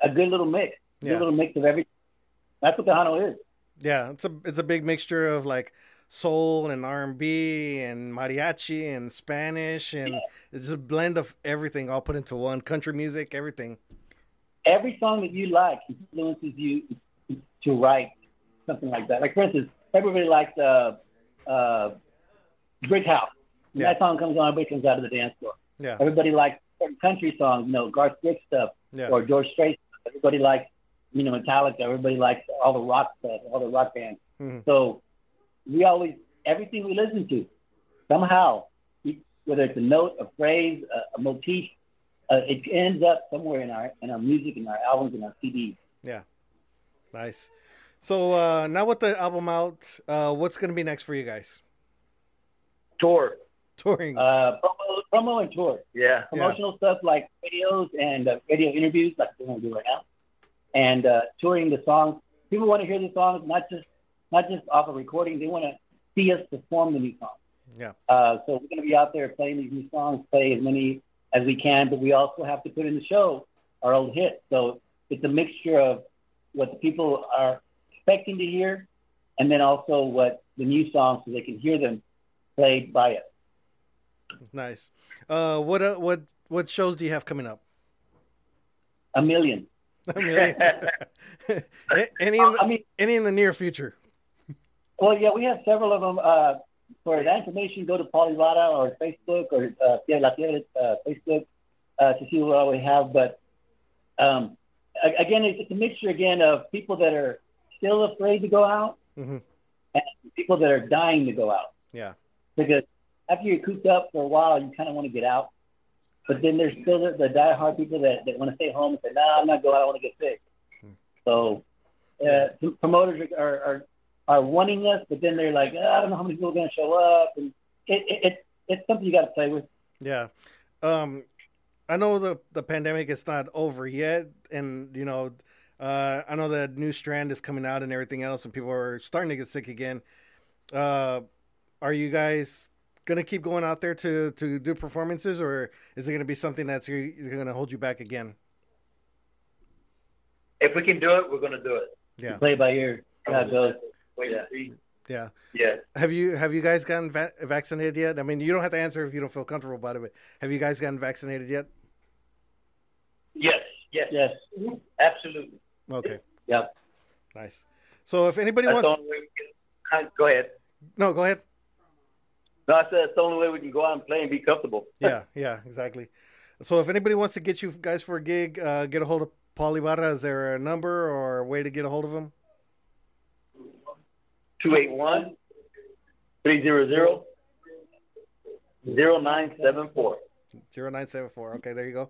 a- 0.04 0.08
a 0.08 0.10
good 0.10 0.30
little 0.30 0.46
mix. 0.46 0.78
A 1.02 1.06
Yeah. 1.06 1.12
good 1.12 1.20
little 1.20 1.34
mix 1.34 1.58
of 1.58 1.66
everything. 1.66 1.92
That's 2.62 2.78
what 2.78 2.88
Tejano 2.88 3.32
is. 3.32 3.36
Yeah, 3.82 4.12
it's 4.12 4.24
a 4.24 4.32
it's 4.46 4.60
a 4.60 4.64
big 4.64 4.86
mixture 4.86 5.28
of 5.28 5.46
like 5.46 5.74
soul 6.08 6.70
and 6.70 6.86
R 6.86 7.04
and 7.04 7.18
B 7.18 7.82
and 7.82 8.14
mariachi 8.14 8.96
and 8.96 9.12
Spanish 9.12 9.94
and 9.94 10.16
it's 10.54 10.70
a 10.70 10.78
blend 10.78 11.18
of 11.18 11.36
everything 11.44 11.90
all 11.90 12.00
put 12.00 12.16
into 12.16 12.38
one. 12.38 12.62
Country 12.62 12.94
music, 12.94 13.36
everything. 13.36 13.78
Every 14.66 14.98
song 15.00 15.22
that 15.22 15.32
you 15.32 15.48
like 15.48 15.80
influences 15.90 16.54
you 16.56 16.84
to 17.64 17.74
write 17.82 18.12
something 18.66 18.90
like 18.90 19.08
that. 19.08 19.22
Like 19.22 19.34
for 19.34 19.44
instance, 19.44 19.70
everybody 19.94 20.26
likes 20.26 20.58
uh, 20.58 20.98
uh, 21.48 21.92
Brick 22.88 23.06
House. 23.06 23.30
Yeah. 23.74 23.88
that 23.94 24.00
song 24.00 24.18
comes 24.18 24.38
on, 24.38 24.48
everybody 24.50 24.70
comes 24.70 24.86
out 24.86 24.98
of 24.98 25.04
the 25.04 25.10
dance 25.16 25.34
floor. 25.40 25.54
Yeah, 25.80 25.98
Everybody 26.00 26.32
likes 26.32 26.60
certain 26.82 26.96
country 27.02 27.36
songs, 27.38 27.66
you 27.68 27.74
know, 27.74 27.90
Garth 27.90 28.14
Brooks 28.22 28.40
stuff 28.48 28.70
yeah, 28.94 29.10
or 29.10 29.22
George 29.24 29.48
Strait. 29.52 29.78
stuff. 29.90 30.02
Everybody 30.08 30.38
likes, 30.40 30.70
you 31.12 31.24
know, 31.24 31.34
Metallica. 31.34 31.82
Everybody 31.82 32.16
likes 32.16 32.42
all 32.64 32.72
the 32.74 32.80
rock 32.80 33.12
stuff, 33.20 33.42
all 33.52 33.60
the 33.60 33.68
rock 33.68 33.94
bands. 33.94 34.20
Mhm. 34.42 34.64
So 34.66 35.02
we 35.70 35.84
always 35.84 36.16
everything 36.46 36.86
we 36.86 36.94
listen 36.94 37.28
to 37.28 37.46
somehow, 38.08 38.64
whether 39.46 39.64
it's 39.64 39.78
a 39.78 39.82
note, 39.82 40.16
a 40.20 40.28
phrase, 40.38 40.84
a, 40.94 41.18
a 41.18 41.22
motif, 41.22 41.70
uh, 42.30 42.42
it 42.48 42.62
ends 42.72 43.04
up 43.04 43.28
somewhere 43.32 43.62
in 43.62 43.70
our 43.72 43.92
in 44.02 44.10
our 44.12 44.20
music, 44.20 44.58
in 44.58 44.68
our 44.68 44.78
albums, 44.88 45.14
in 45.16 45.24
our 45.24 45.34
CDs. 45.44 45.76
Yeah, 46.04 46.22
nice. 47.14 47.50
So 48.02 48.34
uh 48.34 48.68
now 48.68 48.86
with 48.86 49.00
the 49.00 49.20
album 49.20 49.50
out, 49.50 50.00
uh 50.08 50.34
what's 50.34 50.58
gonna 50.58 50.74
be 50.74 50.84
next 50.84 51.04
for 51.04 51.16
you 51.16 51.24
guys? 51.24 51.60
Tour. 53.00 53.38
Touring. 53.78 54.18
Uh, 54.18 54.58
promo, 54.64 55.02
promo 55.14 55.44
and 55.44 55.52
tour, 55.52 55.80
Yeah. 55.94 56.22
promotional 56.30 56.78
stuff 56.78 57.00
like 57.04 57.28
videos 57.44 57.90
and 58.00 58.28
uh, 58.28 58.40
radio 58.50 58.70
interviews, 58.72 59.14
like 59.18 59.30
we're 59.38 59.48
going 59.48 59.60
to 59.62 59.68
do 59.68 59.76
right 59.76 59.84
now, 59.86 60.04
and 60.74 61.06
uh, 61.06 61.22
touring 61.42 61.70
the 61.70 61.82
songs. 61.84 62.22
People 62.50 62.68
want 62.68 62.82
to 62.82 62.88
hear 62.88 63.00
the 63.00 63.12
songs, 63.14 63.44
not 63.46 63.64
just 63.70 63.86
not 64.32 64.48
just 64.50 64.64
off 64.70 64.88
a 64.88 64.94
recording. 64.94 65.40
They 65.40 65.48
want 65.48 65.66
to 65.66 65.74
see 66.16 66.32
us 66.32 66.40
perform 66.50 66.94
the 66.94 67.00
new 67.00 67.14
songs. 67.20 67.38
Yeah. 67.78 67.92
Uh, 68.08 68.38
so 68.46 68.54
we're 68.54 68.70
going 68.70 68.78
to 68.78 68.82
be 68.84 68.96
out 68.96 69.12
there 69.12 69.28
playing 69.30 69.58
these 69.58 69.72
new 69.74 69.90
songs, 69.90 70.26
play 70.32 70.54
as 70.54 70.62
many 70.62 71.02
as 71.36 71.46
we 71.46 71.56
can, 71.56 71.90
but 71.90 72.00
we 72.00 72.14
also 72.14 72.44
have 72.44 72.64
to 72.64 72.70
put 72.70 72.86
in 72.86 72.96
the 72.96 73.04
show 73.04 73.46
our 73.84 73.94
old 73.94 74.16
hits. 74.16 74.38
So 74.50 74.82
it's 75.10 75.24
a 75.24 75.28
mixture 75.28 75.78
of 75.80 76.04
what 76.54 76.72
the 76.72 76.78
people 76.78 77.26
are 77.38 77.62
expecting 77.94 78.38
to 78.38 78.46
hear, 78.46 78.88
and 79.38 79.52
then 79.52 79.62
also 79.62 80.04
what 80.04 80.42
the 80.58 80.64
new 80.66 80.90
songs, 80.92 81.24
so 81.26 81.32
they 81.32 81.42
can 81.42 81.60
hear 81.60 81.78
them 81.78 82.02
played 82.56 82.94
by 82.94 83.16
us. 83.18 84.40
nice. 84.54 84.90
Uh 85.30 85.60
what 85.60 85.82
uh, 85.82 85.96
what 85.96 86.22
what 86.48 86.70
shows 86.70 86.96
do 86.96 87.04
you 87.06 87.12
have 87.12 87.26
coming 87.26 87.46
up? 87.46 87.62
A 89.14 89.22
million. 89.22 89.68
A- 90.16 91.64
any 92.20 92.38
in 92.38 92.52
the, 92.54 92.58
I 92.62 92.68
mean, 92.68 92.84
any 92.98 93.16
in 93.16 93.24
the 93.24 93.32
near 93.32 93.54
future. 93.54 93.96
well, 95.00 95.18
yeah, 95.18 95.32
we 95.34 95.44
have 95.44 95.60
several 95.66 95.92
of 95.92 96.02
them. 96.02 96.20
Uh, 96.24 96.54
for 97.04 97.24
that 97.24 97.38
information, 97.40 97.86
go 97.86 97.98
to 97.98 98.04
Polyrada 98.06 98.70
or 98.72 98.98
Facebook 99.02 99.48
or 99.52 99.74
uh, 99.86 99.98
yeah, 100.08 100.18
La 100.20 100.32
Fiebre, 100.36 100.64
uh, 100.80 100.96
Facebook 101.08 101.46
uh, 102.00 102.14
to 102.14 102.28
see 102.30 102.40
what 102.40 102.70
we 102.72 102.80
have. 102.80 103.14
But 103.14 103.40
um, 104.20 104.58
again, 105.18 105.44
it's, 105.46 105.60
it's 105.62 105.72
a 105.72 105.76
mixture 105.76 106.10
again 106.10 106.42
of 106.42 106.72
people 106.72 106.98
that 106.98 107.14
are 107.14 107.40
still 107.78 108.04
afraid 108.06 108.42
to 108.42 108.48
go 108.48 108.64
out 108.64 108.98
Mhm. 109.18 109.42
and 109.94 110.04
people 110.36 110.58
that 110.58 110.70
are 110.72 110.80
dying 110.82 111.26
to 111.28 111.32
go 111.32 111.50
out. 111.52 111.72
Yeah. 111.94 112.14
Because 112.58 112.84
after 113.30 113.48
you're 113.48 113.60
cooped 113.60 113.86
up 113.86 114.10
for 114.12 114.24
a 114.24 114.28
while, 114.28 114.62
you 114.62 114.72
kind 114.76 114.90
of 114.90 114.96
want 114.96 115.06
to 115.06 115.10
get 115.14 115.24
out. 115.24 115.50
But 116.28 116.42
then 116.42 116.58
there's 116.58 116.76
still 116.82 117.00
the, 117.00 117.12
the 117.18 117.30
diehard 117.30 117.78
people 117.78 118.00
that, 118.02 118.26
that 118.26 118.38
want 118.40 118.50
to 118.52 118.56
stay 118.56 118.72
home 118.72 118.94
and 118.94 119.00
say, 119.04 119.12
"No, 119.14 119.22
nah, 119.22 119.40
I'm 119.42 119.48
not 119.48 119.62
going. 119.62 119.76
I 119.76 119.86
want 119.86 119.96
to 119.98 120.02
get 120.02 120.14
sick." 120.20 120.42
So 121.24 121.64
uh, 122.26 122.48
promoters 122.82 123.30
are, 123.38 123.44
are 123.44 123.58
are 123.66 123.86
are 124.28 124.42
wanting 124.42 124.88
us, 124.88 125.06
but 125.10 125.22
then 125.22 125.38
they're 125.38 125.54
like, 125.54 125.74
"Ah, 125.78 125.98
"I 125.98 126.02
don't 126.02 126.10
know 126.10 126.18
how 126.18 126.24
many 126.24 126.36
people 126.36 126.50
are 126.50 126.54
going 126.54 126.68
to 126.68 126.74
show 126.74 126.94
up," 126.94 127.34
and 127.38 127.54
it, 127.88 128.04
it, 128.08 128.26
it 128.26 128.46
it's 128.68 128.88
something 128.88 129.06
you 129.06 129.12
got 129.12 129.22
to 129.22 129.28
play 129.28 129.50
with. 129.50 129.66
Yeah. 130.00 130.28
Um 130.82 131.24
I 131.88 131.98
know 131.98 132.20
the 132.20 132.40
the 132.52 132.64
pandemic 132.64 133.10
is 133.10 133.26
not 133.28 133.48
over 133.54 133.88
yet 133.88 134.28
and 134.52 134.96
you 134.96 135.06
know 135.06 135.32
uh 135.80 136.24
I 136.28 136.36
know 136.36 136.50
the 136.50 136.68
new 136.68 136.92
strand 136.92 137.32
is 137.32 137.42
coming 137.42 137.66
out 137.66 137.84
and 137.84 137.94
everything 137.94 138.24
else 138.24 138.44
and 138.46 138.54
people 138.54 138.72
are 138.72 139.00
starting 139.00 139.30
to 139.30 139.36
get 139.36 139.48
sick 139.48 139.68
again. 139.68 140.02
Uh 140.74 141.22
are 141.82 141.94
you 141.94 142.10
guys 142.10 142.72
going 143.06 143.18
to 143.18 143.24
keep 143.24 143.44
going 143.44 143.64
out 143.64 143.82
there 143.82 143.94
to 143.96 144.32
to 144.32 144.60
do 144.60 144.74
performances 144.74 145.40
or 145.40 145.72
is 145.96 146.08
it 146.08 146.12
going 146.12 146.20
to 146.20 146.26
be 146.26 146.36
something 146.36 146.66
that's 146.66 146.88
going 146.88 147.46
to 147.46 147.54
hold 147.54 147.72
you 147.72 147.78
back 147.78 148.00
again? 148.00 148.36
If 150.60 150.74
we 150.76 150.82
can 150.82 151.00
do 151.00 151.16
it, 151.18 151.30
we're 151.30 151.40
going 151.40 151.52
to 151.52 151.62
do 151.62 151.76
it. 151.76 151.98
Yeah. 152.18 152.38
Play 152.38 152.56
by 152.56 152.72
ear. 152.72 153.04
See 153.28 153.34
how 153.34 153.44
goes. 153.44 153.76
Wait 154.18 154.32
and 154.32 154.48
see. 154.52 154.74
Yeah. 155.08 155.30
Yeah. 155.54 155.76
Have 155.96 156.12
you 156.12 156.36
have 156.36 156.54
you 156.54 156.62
guys 156.62 156.84
gotten 156.84 157.12
va- 157.12 157.34
vaccinated 157.44 157.96
yet? 157.96 158.20
I 158.20 158.24
mean, 158.24 158.40
you 158.40 158.52
don't 158.52 158.62
have 158.62 158.72
to 158.72 158.80
answer 158.80 159.06
if 159.06 159.14
you 159.14 159.20
don't 159.20 159.32
feel 159.32 159.46
comfortable 159.46 159.76
about 159.76 159.96
it, 159.96 160.02
but 160.02 160.12
have 160.42 160.52
you 160.52 160.60
guys 160.60 160.80
gotten 160.80 161.00
vaccinated 161.00 161.50
yet? 161.50 161.68
Yes. 163.34 163.62
Yes. 163.92 164.08
Yes. 164.12 164.32
Absolutely. 165.00 165.60
Okay. 165.92 166.20
Yep. 166.48 166.76
Nice. 167.36 167.64
So 168.04 168.28
if 168.28 168.38
anybody 168.38 168.68
That's 168.68 168.84
wants 168.84 168.86
the 168.86 169.02
only 169.02 169.10
way 169.10 169.18
we 169.20 169.28
can. 169.92 170.12
Go 170.18 170.28
ahead. 170.28 170.50
No, 170.98 171.14
go 171.14 171.24
ahead. 171.24 171.42
No, 172.68 172.76
I 172.76 172.84
said 172.84 173.00
that's 173.04 173.16
the 173.16 173.22
only 173.22 173.38
way 173.38 173.50
we 173.50 173.60
can 173.60 173.72
go 173.72 173.86
out 173.86 173.94
and 173.94 174.06
play 174.06 174.22
and 174.22 174.30
be 174.30 174.40
comfortable. 174.40 174.86
yeah, 175.00 175.24
yeah, 175.36 175.60
exactly. 175.66 176.10
So 176.62 176.80
if 176.80 176.90
anybody 176.90 177.16
wants 177.16 177.34
to 177.36 177.40
get 177.40 177.62
you 177.62 177.72
guys 177.72 178.02
for 178.02 178.16
a 178.18 178.22
gig, 178.22 178.60
uh, 178.60 178.88
get 178.88 179.02
a 179.02 179.06
hold 179.06 179.22
of 179.22 179.30
Paul 179.56 179.76
Ibarra. 179.76 180.14
Is 180.14 180.22
there 180.22 180.56
a 180.56 180.60
number 180.60 181.10
or 181.10 181.40
a 181.40 181.46
way 181.46 181.64
to 181.64 181.70
get 181.70 181.86
a 181.86 181.90
hold 181.90 182.06
of 182.06 182.14
him? 182.14 182.32
281 184.66 185.36
300 186.44 187.22
0974. 188.88 190.18
0974. 190.72 191.54
Okay, 191.56 191.74
there 191.74 191.88
you 191.88 191.94
go. 191.94 192.10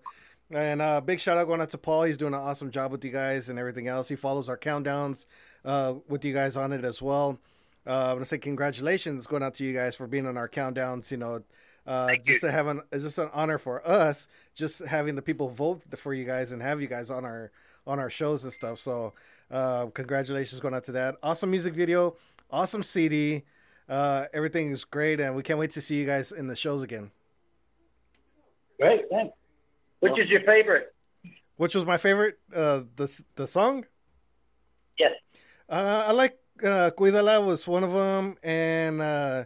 And 0.51 0.81
uh, 0.81 1.01
big 1.01 1.19
shout 1.19 1.37
out 1.37 1.47
going 1.47 1.61
out 1.61 1.71
to 1.71 1.77
Paul. 1.77 2.03
He's 2.03 2.17
doing 2.17 2.33
an 2.33 2.39
awesome 2.39 2.69
job 2.71 2.91
with 2.91 3.03
you 3.03 3.11
guys 3.11 3.49
and 3.49 3.57
everything 3.57 3.87
else. 3.87 4.07
He 4.07 4.15
follows 4.15 4.47
our 4.47 4.57
countdowns 4.57 5.25
uh, 5.63 5.95
with 6.07 6.23
you 6.23 6.33
guys 6.33 6.55
on 6.55 6.71
it 6.71 6.85
as 6.85 7.01
well. 7.01 7.39
uh, 7.87 7.89
I 7.89 8.07
want 8.13 8.19
to 8.19 8.25
say 8.25 8.37
congratulations 8.37 9.25
going 9.25 9.43
out 9.43 9.55
to 9.55 9.63
you 9.63 9.73
guys 9.73 9.95
for 9.95 10.07
being 10.07 10.27
on 10.27 10.37
our 10.37 10.47
countdowns. 10.47 11.09
You 11.09 11.17
know, 11.17 11.43
uh, 11.87 12.15
just 12.17 12.27
you. 12.27 12.39
to 12.41 12.51
have 12.51 12.67
an 12.67 12.81
it's 12.91 13.03
just 13.03 13.17
an 13.17 13.29
honor 13.33 13.57
for 13.57 13.85
us, 13.87 14.27
just 14.53 14.79
having 14.85 15.15
the 15.15 15.21
people 15.21 15.49
vote 15.49 15.81
for 15.97 16.13
you 16.13 16.25
guys 16.25 16.51
and 16.51 16.61
have 16.61 16.79
you 16.79 16.87
guys 16.87 17.09
on 17.09 17.25
our 17.25 17.51
on 17.87 17.99
our 17.99 18.09
shows 18.09 18.43
and 18.43 18.53
stuff. 18.53 18.79
So, 18.79 19.13
uh, 19.49 19.87
congratulations 19.87 20.59
going 20.59 20.73
out 20.73 20.83
to 20.85 20.91
that. 20.93 21.15
Awesome 21.23 21.49
music 21.49 21.73
video, 21.73 22.15
awesome 22.55 22.83
CD. 22.83 23.43
Uh, 23.87 24.25
everything 24.33 24.71
is 24.71 24.85
great, 24.85 25.19
and 25.19 25.35
we 25.35 25.43
can't 25.43 25.59
wait 25.59 25.71
to 25.71 25.81
see 25.81 25.95
you 25.95 26.05
guys 26.05 26.31
in 26.31 26.47
the 26.47 26.55
shows 26.55 26.81
again. 26.81 27.11
Great, 28.79 29.01
thanks. 29.11 29.35
Which 29.99 30.17
is 30.19 30.29
your 30.29 30.41
favorite? 30.41 30.93
Which 31.57 31.75
was 31.75 31.85
my 31.85 31.97
favorite? 31.97 32.39
Uh, 32.53 32.81
the 32.95 33.07
the 33.35 33.47
song. 33.47 33.85
Yes. 34.97 35.11
Uh, 35.69 36.03
I 36.07 36.11
like 36.11 36.37
uh, 36.63 36.91
Cuídala 36.97 37.45
was 37.45 37.67
one 37.67 37.83
of 37.83 37.93
them, 37.93 38.37
and 38.41 39.01
uh, 39.01 39.45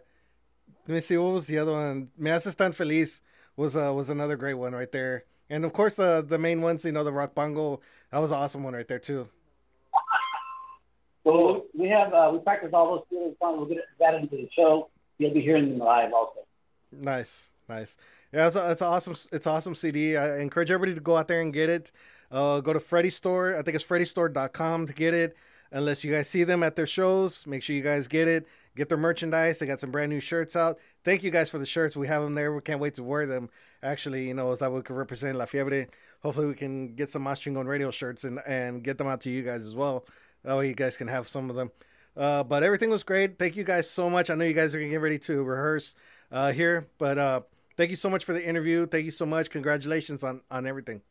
let 0.87 0.93
me 0.95 1.01
see 1.01 1.17
what 1.17 1.33
was 1.33 1.47
the 1.47 1.57
other 1.57 1.73
one. 1.73 2.09
Me 2.17 2.31
haces 2.31 2.55
tan 2.55 2.71
feliz 2.71 3.21
was 3.55 3.75
uh, 3.75 3.91
was 3.93 4.09
another 4.09 4.35
great 4.35 4.55
one 4.55 4.73
right 4.73 4.91
there, 4.91 5.25
and 5.49 5.65
of 5.65 5.73
course 5.73 5.95
the 5.95 6.23
the 6.27 6.37
main 6.37 6.61
ones, 6.61 6.85
you 6.85 6.91
know, 6.91 7.03
the 7.03 7.13
Rock 7.13 7.35
Pango, 7.35 7.81
that 8.11 8.19
was 8.19 8.31
an 8.31 8.37
awesome 8.37 8.63
one 8.63 8.73
right 8.73 8.87
there 8.87 8.99
too. 8.99 9.29
Well, 11.23 11.65
we 11.77 11.89
have 11.89 12.13
uh, 12.13 12.29
we 12.31 12.39
practice 12.39 12.69
all 12.73 13.05
those 13.11 13.35
songs. 13.39 13.57
We'll 13.57 13.65
get 13.65 13.79
that 13.99 14.15
into 14.15 14.35
the 14.35 14.49
show. 14.55 14.89
You'll 15.17 15.33
be 15.33 15.41
hearing 15.41 15.69
them 15.69 15.79
live 15.79 16.13
also. 16.13 16.45
Nice, 16.91 17.47
nice. 17.67 17.95
Yeah, 18.33 18.47
it's, 18.47 18.55
a, 18.55 18.71
it's 18.71 18.81
awesome. 18.81 19.15
It's 19.31 19.47
awesome 19.47 19.75
CD. 19.75 20.15
I 20.15 20.39
encourage 20.39 20.71
everybody 20.71 20.95
to 20.95 21.01
go 21.01 21.17
out 21.17 21.27
there 21.27 21.41
and 21.41 21.53
get 21.53 21.69
it. 21.69 21.91
Uh, 22.31 22.61
go 22.61 22.73
to 22.73 22.79
Freddy's 22.79 23.15
store. 23.15 23.57
I 23.57 23.61
think 23.63 23.75
it's 23.75 23.83
freddystore.com 23.83 24.87
to 24.87 24.93
get 24.93 25.13
it. 25.13 25.35
Unless 25.71 26.03
you 26.03 26.11
guys 26.11 26.27
see 26.27 26.43
them 26.43 26.63
at 26.63 26.75
their 26.75 26.87
shows, 26.87 27.45
make 27.45 27.61
sure 27.61 27.75
you 27.75 27.83
guys 27.83 28.07
get 28.07 28.27
it. 28.27 28.47
Get 28.75 28.89
their 28.89 28.97
merchandise. 28.97 29.59
They 29.59 29.65
got 29.65 29.79
some 29.79 29.91
brand 29.91 30.09
new 30.09 30.19
shirts 30.19 30.55
out. 30.55 30.79
Thank 31.03 31.21
you 31.21 31.31
guys 31.31 31.49
for 31.49 31.59
the 31.59 31.65
shirts. 31.65 31.95
We 31.95 32.07
have 32.07 32.23
them 32.23 32.33
there. 32.33 32.53
We 32.53 32.61
can't 32.61 32.79
wait 32.79 32.95
to 32.95 33.03
wear 33.03 33.25
them. 33.25 33.49
Actually, 33.83 34.27
you 34.27 34.33
know, 34.33 34.51
as 34.51 34.59
that 34.59 34.71
we 34.71 34.81
represent 34.89 35.37
La 35.37 35.45
Fiebre. 35.45 35.87
Hopefully, 36.21 36.47
we 36.47 36.53
can 36.53 36.95
get 36.95 37.09
some 37.09 37.23
Mas 37.23 37.39
Chingon 37.39 37.65
radio 37.65 37.91
shirts 37.91 38.23
and 38.23 38.39
and 38.47 38.83
get 38.83 38.97
them 38.97 39.07
out 39.07 39.21
to 39.21 39.29
you 39.29 39.43
guys 39.43 39.65
as 39.65 39.75
well. 39.75 40.05
That 40.43 40.57
way, 40.57 40.67
you 40.67 40.73
guys 40.73 40.97
can 40.97 41.07
have 41.07 41.27
some 41.27 41.49
of 41.49 41.55
them. 41.55 41.71
Uh, 42.15 42.43
but 42.43 42.63
everything 42.63 42.89
was 42.89 43.03
great. 43.03 43.37
Thank 43.39 43.55
you 43.55 43.63
guys 43.63 43.89
so 43.89 44.09
much. 44.09 44.29
I 44.29 44.35
know 44.35 44.45
you 44.45 44.53
guys 44.53 44.73
are 44.75 44.79
gonna 44.79 44.91
get 44.91 45.01
ready 45.01 45.19
to 45.19 45.43
rehearse 45.43 45.95
uh, 46.31 46.51
here, 46.51 46.87
but 46.97 47.17
uh, 47.17 47.41
thank 47.77 47.89
you 47.89 47.95
so 47.95 48.09
much 48.09 48.25
for 48.25 48.33
the 48.33 48.45
interview. 48.45 48.85
Thank 48.85 49.05
you 49.05 49.11
so 49.11 49.25
much. 49.25 49.49
Congratulations 49.49 50.23
on 50.23 50.41
on 50.49 50.65
everything. 50.65 51.01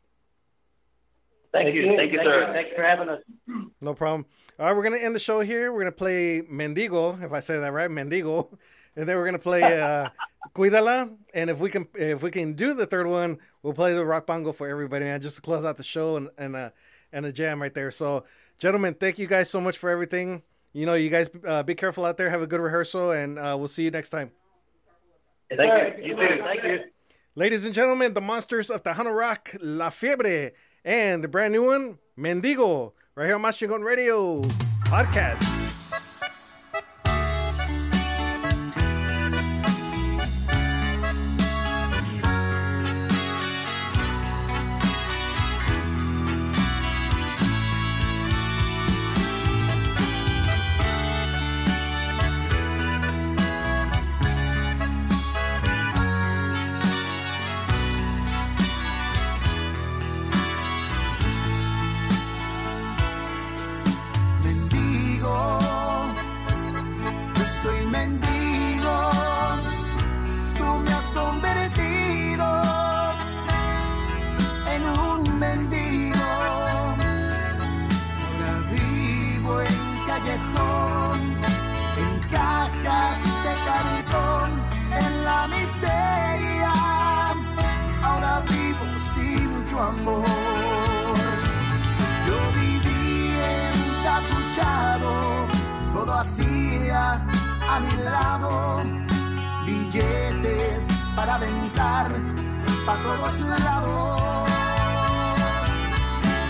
Thank, 1.51 1.73
you. 1.73 1.95
Thank 1.97 2.11
you, 2.11 2.19
sir. 2.23 2.51
Thanks 2.53 2.69
for 2.75 2.83
having 2.83 3.09
us. 3.09 3.21
No 3.81 3.93
problem. 3.93 4.25
All 4.59 4.65
right, 4.65 4.75
we're 4.75 4.83
gonna 4.83 4.97
end 4.97 5.15
the 5.15 5.19
show 5.19 5.39
here. 5.39 5.71
We're 5.71 5.79
gonna 5.79 5.93
play 5.93 6.41
Mendigo, 6.41 7.23
if 7.23 7.31
I 7.31 7.39
say 7.39 7.57
that 7.59 7.71
right, 7.71 7.89
Mendigo, 7.89 8.49
and 8.95 9.07
then 9.07 9.15
we're 9.15 9.23
gonna 9.25 9.39
play 9.39 9.81
uh, 9.81 10.09
Cuídala. 10.53 11.15
And 11.33 11.49
if 11.49 11.59
we 11.59 11.69
can, 11.69 11.87
if 11.95 12.21
we 12.21 12.29
can 12.29 12.53
do 12.53 12.73
the 12.73 12.85
third 12.85 13.07
one, 13.07 13.39
we'll 13.63 13.73
play 13.73 13.93
the 13.93 14.05
Rock 14.05 14.27
Pango 14.27 14.51
for 14.51 14.67
everybody, 14.67 15.05
man, 15.05 15.21
just 15.21 15.37
to 15.37 15.41
close 15.41 15.63
out 15.63 15.77
the 15.77 15.83
show 15.83 16.17
and 16.17 16.29
and 16.37 16.55
uh, 16.57 16.69
and 17.13 17.25
a 17.25 17.31
jam 17.31 17.61
right 17.61 17.73
there. 17.73 17.89
So, 17.89 18.25
gentlemen, 18.59 18.93
thank 18.93 19.17
you 19.17 19.27
guys 19.27 19.49
so 19.49 19.59
much 19.59 19.77
for 19.77 19.89
everything. 19.89 20.43
You 20.73 20.85
know, 20.85 20.93
you 20.93 21.09
guys 21.09 21.29
uh, 21.47 21.63
be 21.63 21.73
careful 21.73 22.05
out 22.05 22.17
there. 22.17 22.29
Have 22.29 22.41
a 22.41 22.47
good 22.47 22.59
rehearsal, 22.59 23.11
and 23.11 23.39
uh, 23.39 23.55
we'll 23.57 23.67
see 23.67 23.83
you 23.83 23.91
next 23.91 24.09
time. 24.09 24.31
Thank 25.49 25.97
you. 25.97 26.05
You 26.09 26.15
too. 26.15 26.43
Thank 26.43 26.63
you. 26.63 26.79
Ladies 27.35 27.65
and 27.65 27.73
gentlemen, 27.73 28.13
the 28.13 28.21
monsters 28.21 28.69
of 28.69 28.83
Tejano 28.83 29.15
Rock, 29.15 29.55
La 29.61 29.89
Fiebre, 29.89 30.51
and 30.85 31.23
the 31.23 31.27
brand 31.27 31.53
new 31.53 31.65
one, 31.65 31.97
Mendigo, 32.17 32.93
right 33.15 33.25
here 33.25 33.35
on 33.35 33.41
Mas 33.41 33.57
Chingon 33.57 33.83
Radio 33.83 34.41
podcast. 34.83 35.58
Para 102.89 103.03
todos 103.03 103.39
lados. 103.41 104.49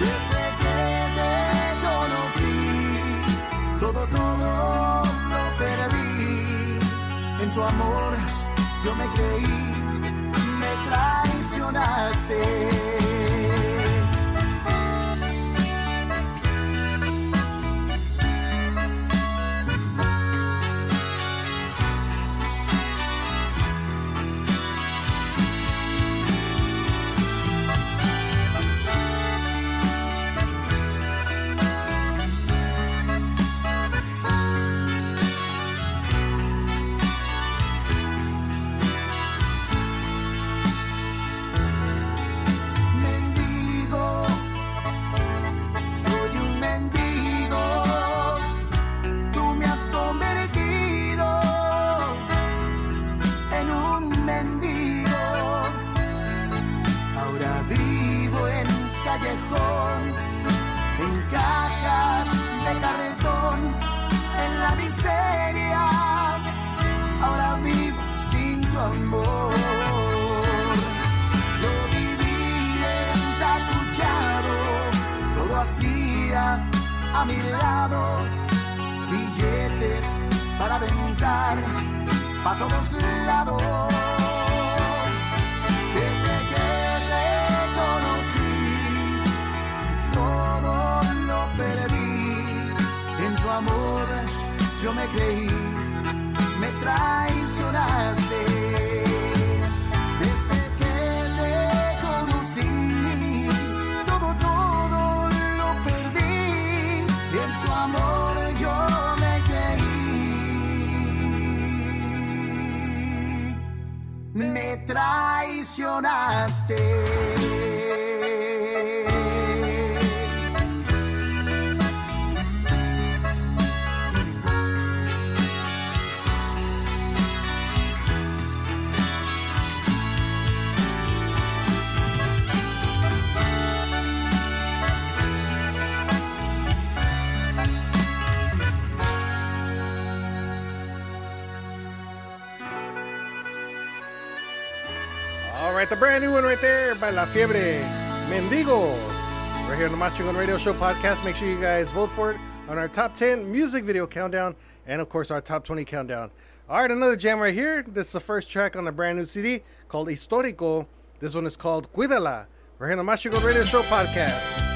Desde 0.04 0.43
que 0.62 0.80
te 1.17 1.34
conocí, 1.86 2.62
todo, 3.80 4.02
todo 4.17 4.49
lo 5.32 5.43
perdí. 5.62 6.39
En 7.43 7.49
tu 7.52 7.62
amor 7.62 8.12
yo 8.84 8.91
me 8.95 9.06
creí, 9.15 9.60
me 10.62 10.71
traicionaste. 10.88 12.39
Traicionaste. 115.70 117.79
Brand 146.00 146.24
new 146.24 146.32
one 146.32 146.46
right 146.46 146.62
there 146.62 146.96
by 146.96 147.10
La 147.10 147.26
Fiebre, 147.26 147.82
Mendigo. 148.30 148.96
Right 149.68 149.76
here 149.76 149.86
on 149.86 149.92
the 149.92 149.98
Master 149.98 150.24
Radio 150.24 150.58
Show 150.58 150.74
podcast. 150.74 151.26
Make 151.26 151.36
sure 151.36 151.50
you 151.50 151.60
guys 151.60 151.92
vote 151.92 152.10
for 152.12 152.32
it 152.32 152.40
on 152.70 152.78
our 152.78 152.88
top 152.88 153.14
10 153.16 153.52
music 153.52 153.84
video 153.84 154.08
countdown 154.08 154.56
and, 154.88 155.02
of 155.02 155.10
course, 155.10 155.30
our 155.30 155.42
top 155.42 155.66
20 155.66 155.84
countdown. 155.84 156.32
All 156.70 156.80
right, 156.80 156.90
another 156.90 157.18
jam 157.18 157.40
right 157.40 157.54
here. 157.54 157.84
This 157.86 158.08
is 158.08 158.14
the 158.14 158.22
first 158.22 158.50
track 158.50 158.78
on 158.78 158.86
the 158.86 158.94
brand 158.94 159.18
new 159.18 159.26
CD 159.26 159.62
called 159.90 160.08
Histórico. 160.08 160.88
This 161.20 161.36
one 161.36 161.46
is 161.46 161.58
called 161.58 161.92
Cuídala. 161.92 162.48
Right 162.78 162.88
here 162.88 162.92
on 162.92 162.98
the 163.00 163.04
Master 163.04 163.30
Radio 163.30 163.64
Show 163.64 163.82
podcast. 163.84 164.69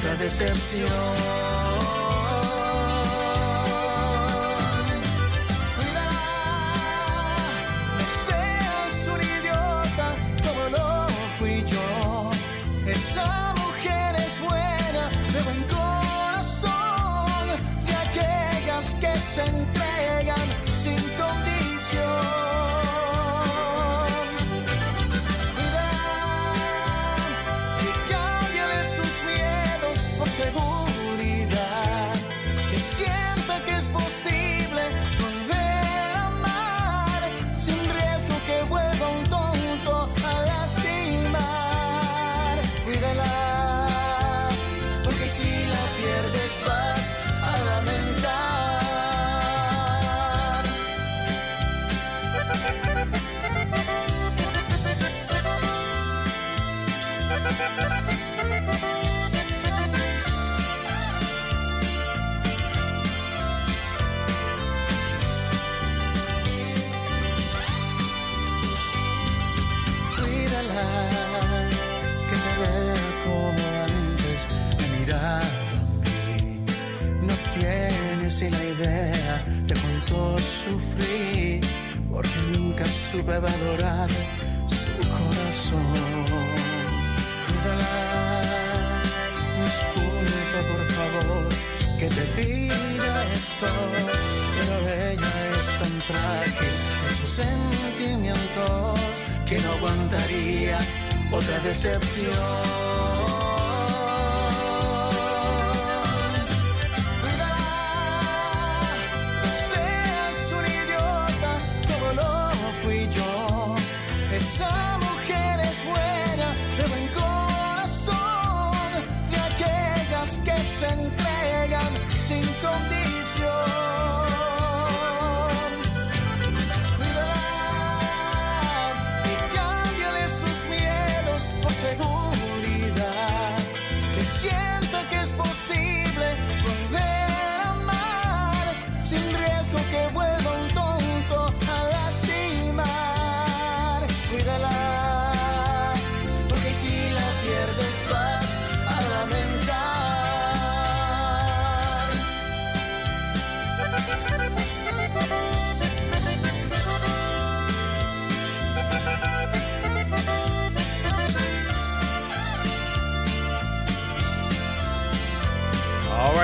Otra 0.00 0.16
decepción. 0.16 1.69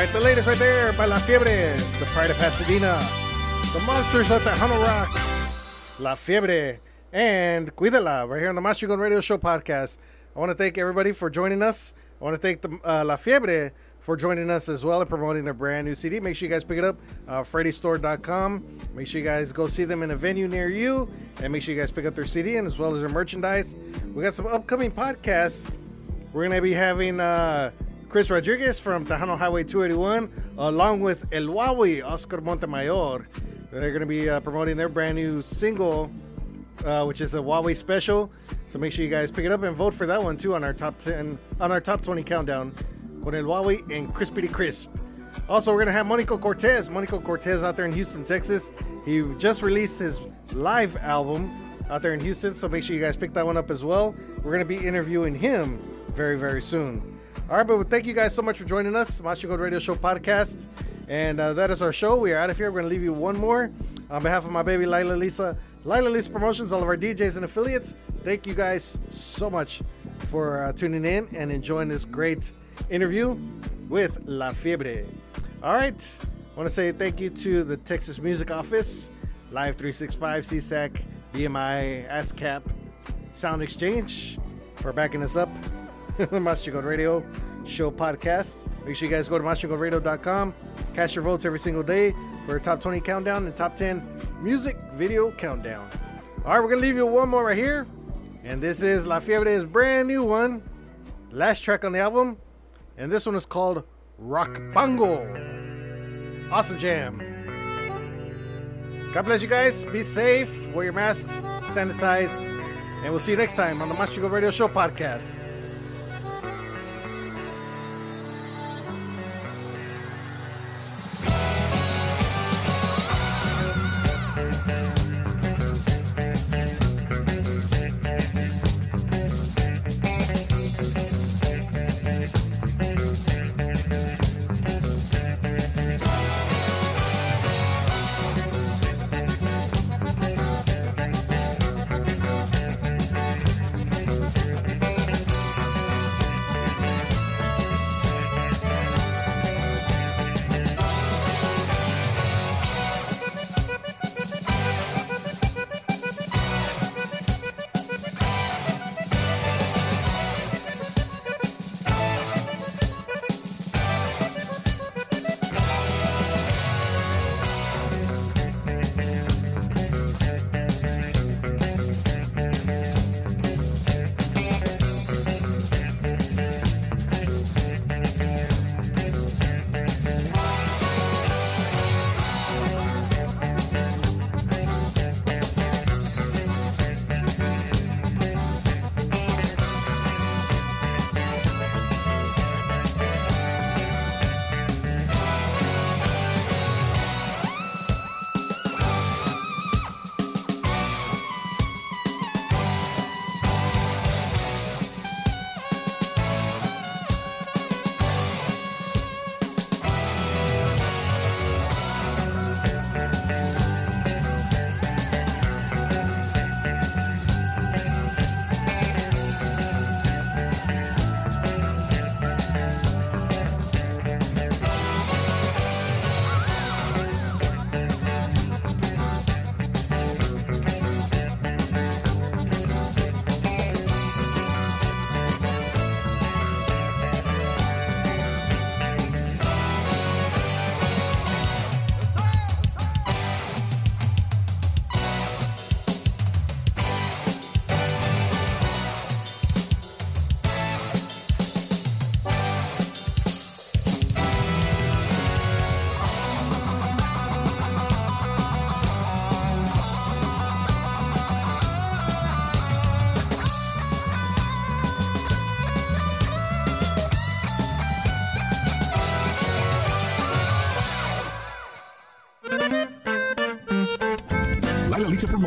Right, 0.07 0.13
the 0.13 0.21
latest 0.21 0.47
right 0.47 0.59
there 0.59 0.93
by 0.93 1.07
La 1.07 1.19
Fiebre, 1.19 1.77
the 1.99 2.07
pride 2.07 2.31
of 2.31 2.37
Pasadena, 2.37 3.05
the 3.73 3.81
monsters 3.81 4.31
of 4.31 4.45
the 4.45 4.51
Hano 4.51 4.81
Rock, 4.81 5.09
La 5.99 6.15
Fiebre, 6.15 6.79
and 7.13 7.75
Cuídala, 7.75 8.29
right 8.29 8.39
here 8.39 8.49
on 8.49 8.55
the 8.55 8.61
Mas 8.61 8.79
Chingon 8.79 9.01
Radio 9.01 9.21
Show 9.21 9.37
podcast. 9.37 9.97
I 10.37 10.39
want 10.39 10.51
to 10.51 10.55
thank 10.55 10.79
everybody 10.79 11.11
for 11.11 11.29
joining 11.29 11.61
us. 11.61 11.93
I 12.21 12.25
want 12.25 12.37
to 12.37 12.41
thank 12.41 12.61
the 12.61 12.79
uh, 12.85 13.05
La 13.05 13.17
Fiebre 13.17 13.73
for 13.99 14.17
joining 14.17 14.49
us 14.49 14.69
as 14.69 14.85
well 14.85 15.01
and 15.01 15.11
promoting 15.11 15.43
their 15.43 15.55
brand 15.55 15.89
new 15.89 15.97
CD. 15.97 16.21
Make 16.21 16.37
sure 16.37 16.49
you 16.49 16.55
guys 16.55 16.63
pick 16.63 16.79
it 16.79 16.85
up, 16.85 17.01
uh, 17.27 17.43
FreddyStore.com. 17.43 18.65
Make 18.95 19.09
sure 19.09 19.19
you 19.19 19.27
guys 19.27 19.51
go 19.51 19.67
see 19.67 19.83
them 19.83 20.05
in 20.05 20.13
a 20.13 20.17
venue 20.17 20.47
near 20.47 20.69
you, 20.69 21.11
and 21.43 21.53
make 21.53 21.65
sure 21.65 21.75
you 21.75 21.81
guys 21.81 21.91
pick 21.91 22.05
up 22.05 22.15
their 22.15 22.27
CD 22.27 22.59
and 22.59 22.67
as 22.69 22.79
well 22.79 22.95
as 22.95 23.01
their 23.01 23.09
merchandise. 23.09 23.75
We 24.15 24.23
got 24.23 24.35
some 24.35 24.47
upcoming 24.47 24.93
podcasts. 24.93 25.73
We're 26.33 26.49
to 26.49 26.61
be 26.61 26.75
having 26.75 27.19
uh, 27.19 27.73
Chris 28.09 28.31
Rodriguez 28.31 28.79
from 28.79 29.05
Tejano 29.05 29.37
Highway 29.37 29.65
281, 29.65 30.31
along 30.59 31.01
with 31.01 31.27
El 31.33 31.51
Wawi, 31.51 32.03
Oscar 32.03 32.41
Montemayor. 32.41 33.27
They're 33.73 33.91
going 33.91 34.01
to 34.01 34.07
be 34.07 34.31
uh, 34.31 34.41
promoting 34.41 34.77
their 34.77 34.89
brand 34.89 35.17
new 35.17 35.43
single, 35.43 36.11
uh, 36.85 37.05
which 37.05 37.21
is 37.21 37.35
a 37.35 37.43
Wawi 37.43 37.75
special. 37.75 38.31
So 38.69 38.79
make 38.79 38.93
sure 38.93 39.05
you 39.05 39.11
guys 39.11 39.33
pick 39.33 39.45
it 39.45 39.51
up 39.51 39.65
and 39.65 39.77
vote 39.77 39.93
for 39.93 40.07
that 40.07 40.23
one 40.23 40.37
too 40.37 40.55
on 40.55 40.63
our 40.63 40.73
top 40.73 40.99
10, 41.01 41.37
on 41.61 41.73
our 41.73 41.81
top 41.81 42.03
20 42.03 42.23
countdown. 42.23 42.73
Con 43.25 43.35
el 43.35 43.45
Wawi 43.45 43.83
and 43.91 44.15
Crispy 44.15 44.43
Crispity 44.43 44.53
Crisp. 44.53 44.91
Also, 45.49 45.73
we're 45.73 45.79
going 45.79 45.87
to 45.89 45.93
have 45.93 46.07
Monico 46.07 46.41
Cortez. 46.41 46.89
Monico 46.89 47.23
Cortez 47.23 47.65
out 47.65 47.77
there 47.77 47.87
in 47.87 47.93
Houston, 47.93 48.25
Texas. 48.25 48.71
He 49.05 49.25
just 49.39 49.63
released 49.63 49.99
his 49.99 50.21
live 50.53 50.97
album 50.99 51.51
out 51.91 52.03
there 52.03 52.15
in 52.15 52.21
Houston. 52.21 52.55
So 52.55 52.69
make 52.69 52.85
sure 52.85 52.95
you 52.95 53.03
guys 53.03 53.17
pick 53.17 53.33
that 53.33 53.45
one 53.45 53.57
up 53.57 53.69
as 53.69 53.83
well. 53.83 54.15
We're 54.39 54.53
going 54.53 54.61
to 54.61 54.65
be 54.65 54.79
interviewing 54.79 55.35
him 55.35 55.83
very, 56.15 56.39
very 56.39 56.63
soon. 56.63 57.16
All 57.49 57.57
right, 57.57 57.65
but 57.65 57.89
thank 57.89 58.07
you 58.07 58.13
guys 58.13 58.35
so 58.35 58.43
much 58.43 58.59
for 58.59 58.65
joining 58.65 58.97
us, 58.97 59.23
Mas 59.23 59.41
Chingon 59.41 59.61
Radio 59.61 59.79
Show 59.79 59.95
podcast. 59.95 60.57
And 61.07 61.39
uh, 61.39 61.53
that 61.53 61.71
is 61.71 61.81
our 61.81 61.93
show. 61.93 62.17
We 62.17 62.33
are 62.33 62.39
out 62.39 62.51
of 62.51 62.57
here. 62.57 62.73
We're 62.73 62.81
going 62.81 62.91
to 62.91 62.95
leave 62.97 63.05
you 63.05 63.13
one 63.13 63.37
more. 63.39 63.71
On 64.11 64.21
behalf 64.21 64.45
of 64.45 64.51
my 64.51 64.63
baby 64.63 64.85
Lila 64.85 65.13
Lisa, 65.13 65.57
Lila 65.85 66.09
Lisa 66.09 66.29
Promotions, 66.29 66.73
all 66.73 66.83
of 66.83 66.89
our 66.89 66.97
DJs 66.97 67.37
and 67.37 67.45
affiliates, 67.45 67.95
thank 68.25 68.49
you 68.49 68.55
guys 68.55 68.99
so 69.11 69.49
much 69.49 69.81
for 70.29 70.65
uh, 70.65 70.73
tuning 70.73 71.05
in 71.05 71.29
and 71.37 71.53
enjoying 71.53 71.89
this 71.89 72.05
great 72.05 72.51
interview 72.91 73.39
with 73.89 74.23
La 74.27 74.51
Fiebre. 74.51 75.07
All 75.63 75.75
right. 75.75 76.17
I 76.25 76.57
want 76.59 76.69
to 76.69 76.75
say 76.75 76.91
thank 76.91 77.21
you 77.21 77.31
to 77.31 77.63
the 77.63 77.77
Texas 77.77 78.19
Music 78.19 78.51
Office, 78.51 79.13
Live 79.53 79.77
365, 79.77 80.43
SESAC, 80.45 81.01
BMI, 81.33 82.09
ASCAP, 82.09 82.63
Sound 83.35 83.63
Exchange 83.63 84.37
for 84.75 84.93
backing 84.93 85.23
us 85.23 85.37
up. 85.37 85.49
Mas 86.31 86.63
Chingon 86.63 86.85
Radio 86.85 87.25
Show 87.65 87.91
podcast. 87.91 88.65
Make 88.85 88.97
sure 88.97 89.09
you 89.09 89.15
guys 89.15 89.29
go 89.29 89.39
to 89.39 89.45
maschingonradio.com, 89.45 90.55
cast 90.95 91.15
your 91.15 91.25
votes 91.25 91.45
every 91.45 91.59
single 91.59 91.83
day 91.83 92.15
for 92.47 92.57
a 92.57 92.61
top 92.61 92.81
20 92.81 93.01
countdown 93.01 93.45
and 93.45 93.57
top 93.57 93.77
10 93.77 94.03
music 94.41 94.77
video 94.95 95.31
countdown. 95.33 95.89
All 96.45 96.53
right, 96.53 96.61
we're 96.61 96.69
going 96.69 96.81
to 96.81 96.87
leave 96.87 96.97
you 96.97 97.07
one 97.07 97.29
more 97.29 97.45
right 97.45 97.57
here. 97.57 97.87
And 98.45 98.63
this 98.63 98.83
is 98.83 99.07
La 99.07 99.19
Fiebre's 99.19 99.65
brand 99.65 100.07
new 100.07 100.23
one, 100.23 100.63
last 101.33 101.61
track 101.61 101.85
on 101.85 101.93
the 101.93 101.99
album. 101.99 102.39
And 102.97 103.11
this 103.11 103.27
one 103.27 103.35
is 103.35 103.45
called 103.45 103.85
Rock 104.17 104.55
Pango. 104.73 105.27
Awesome 106.51 106.79
jam. 106.79 107.21
God 109.13 109.25
bless 109.25 109.43
you 109.43 109.49
guys. 109.49 109.85
Be 109.87 110.03
safe. 110.03 110.73
Wear 110.73 110.85
your 110.85 110.93
masks. 110.93 111.33
Sanitize. 111.73 112.31
And 113.03 113.11
we'll 113.11 113.21
see 113.21 113.33
you 113.33 113.37
next 113.37 113.57
time 113.57 113.83
on 113.83 113.89
the 113.89 113.95
Code 113.95 114.31
Radio 114.31 114.51
Show 114.51 114.69
podcast. 114.69 115.36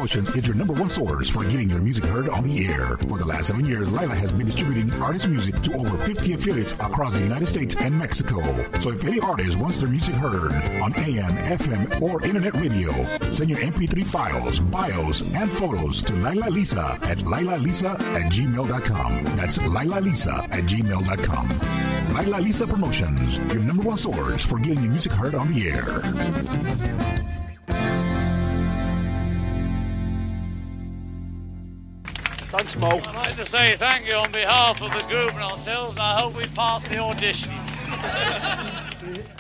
Promotions 0.10 0.36
is 0.38 0.48
your 0.48 0.56
number 0.56 0.74
one 0.74 0.90
source 0.90 1.30
for 1.30 1.44
getting 1.44 1.70
your 1.70 1.82
music 1.82 2.04
heard 2.06 2.30
on 2.30 2.44
the 2.44 2.66
air. 2.66 2.98
For 2.98 3.20
the 3.20 3.26
last 3.26 3.46
seven 3.46 3.64
years, 3.64 3.92
Lila 3.92 4.16
has 4.16 4.32
been 4.32 4.48
distributing 4.48 4.92
artist 5.00 5.28
music 5.28 5.62
to 5.62 5.74
over 5.76 5.96
50 5.98 6.34
affiliates 6.34 6.72
across 6.72 7.14
the 7.14 7.20
United 7.20 7.46
States 7.46 7.76
and 7.76 7.96
Mexico. 7.96 8.40
So 8.80 8.90
if 8.90 9.04
any 9.06 9.20
artist 9.20 9.60
wants 9.60 9.80
their 9.80 9.90
music 9.90 10.16
heard 10.16 10.52
on 10.82 10.96
AM, 10.98 11.32
FM, 11.38 12.02
or 12.02 12.24
internet 12.26 12.56
radio, 12.56 12.92
send 13.34 13.52
your 13.52 13.60
MP3 13.60 14.04
files, 14.04 14.60
bios, 14.60 15.36
and 15.36 15.48
photos 15.48 16.02
to 16.02 16.14
Lila 16.14 16.50
Lisa 16.50 16.98
at 17.04 17.20
lilalisa 17.20 17.92
at 18.16 18.32
gmail.com. 18.32 19.24
That's 19.36 19.60
Lila 19.62 20.00
Lisa 20.00 20.34
at 20.50 20.64
gmail.com. 20.64 22.16
Lila 22.16 22.42
Lisa 22.42 22.66
Promotions, 22.66 23.54
your 23.54 23.62
number 23.62 23.84
one 23.84 23.98
source 23.98 24.44
for 24.44 24.58
getting 24.58 24.82
your 24.82 24.92
music 24.92 25.12
heard 25.12 25.36
on 25.36 25.54
the 25.54 25.70
air. 25.70 27.29
I'd 32.78 33.16
like 33.16 33.36
to 33.36 33.46
say 33.48 33.76
thank 33.78 34.06
you 34.06 34.14
on 34.14 34.32
behalf 34.32 34.82
of 34.84 34.92
the 34.94 35.00
group 35.08 35.34
and 35.34 35.42
ourselves, 35.42 35.98
I 36.00 36.20
hope 36.20 36.36
we 36.36 36.46
pass 36.48 36.88
the 36.88 37.00
audition. 37.00 37.52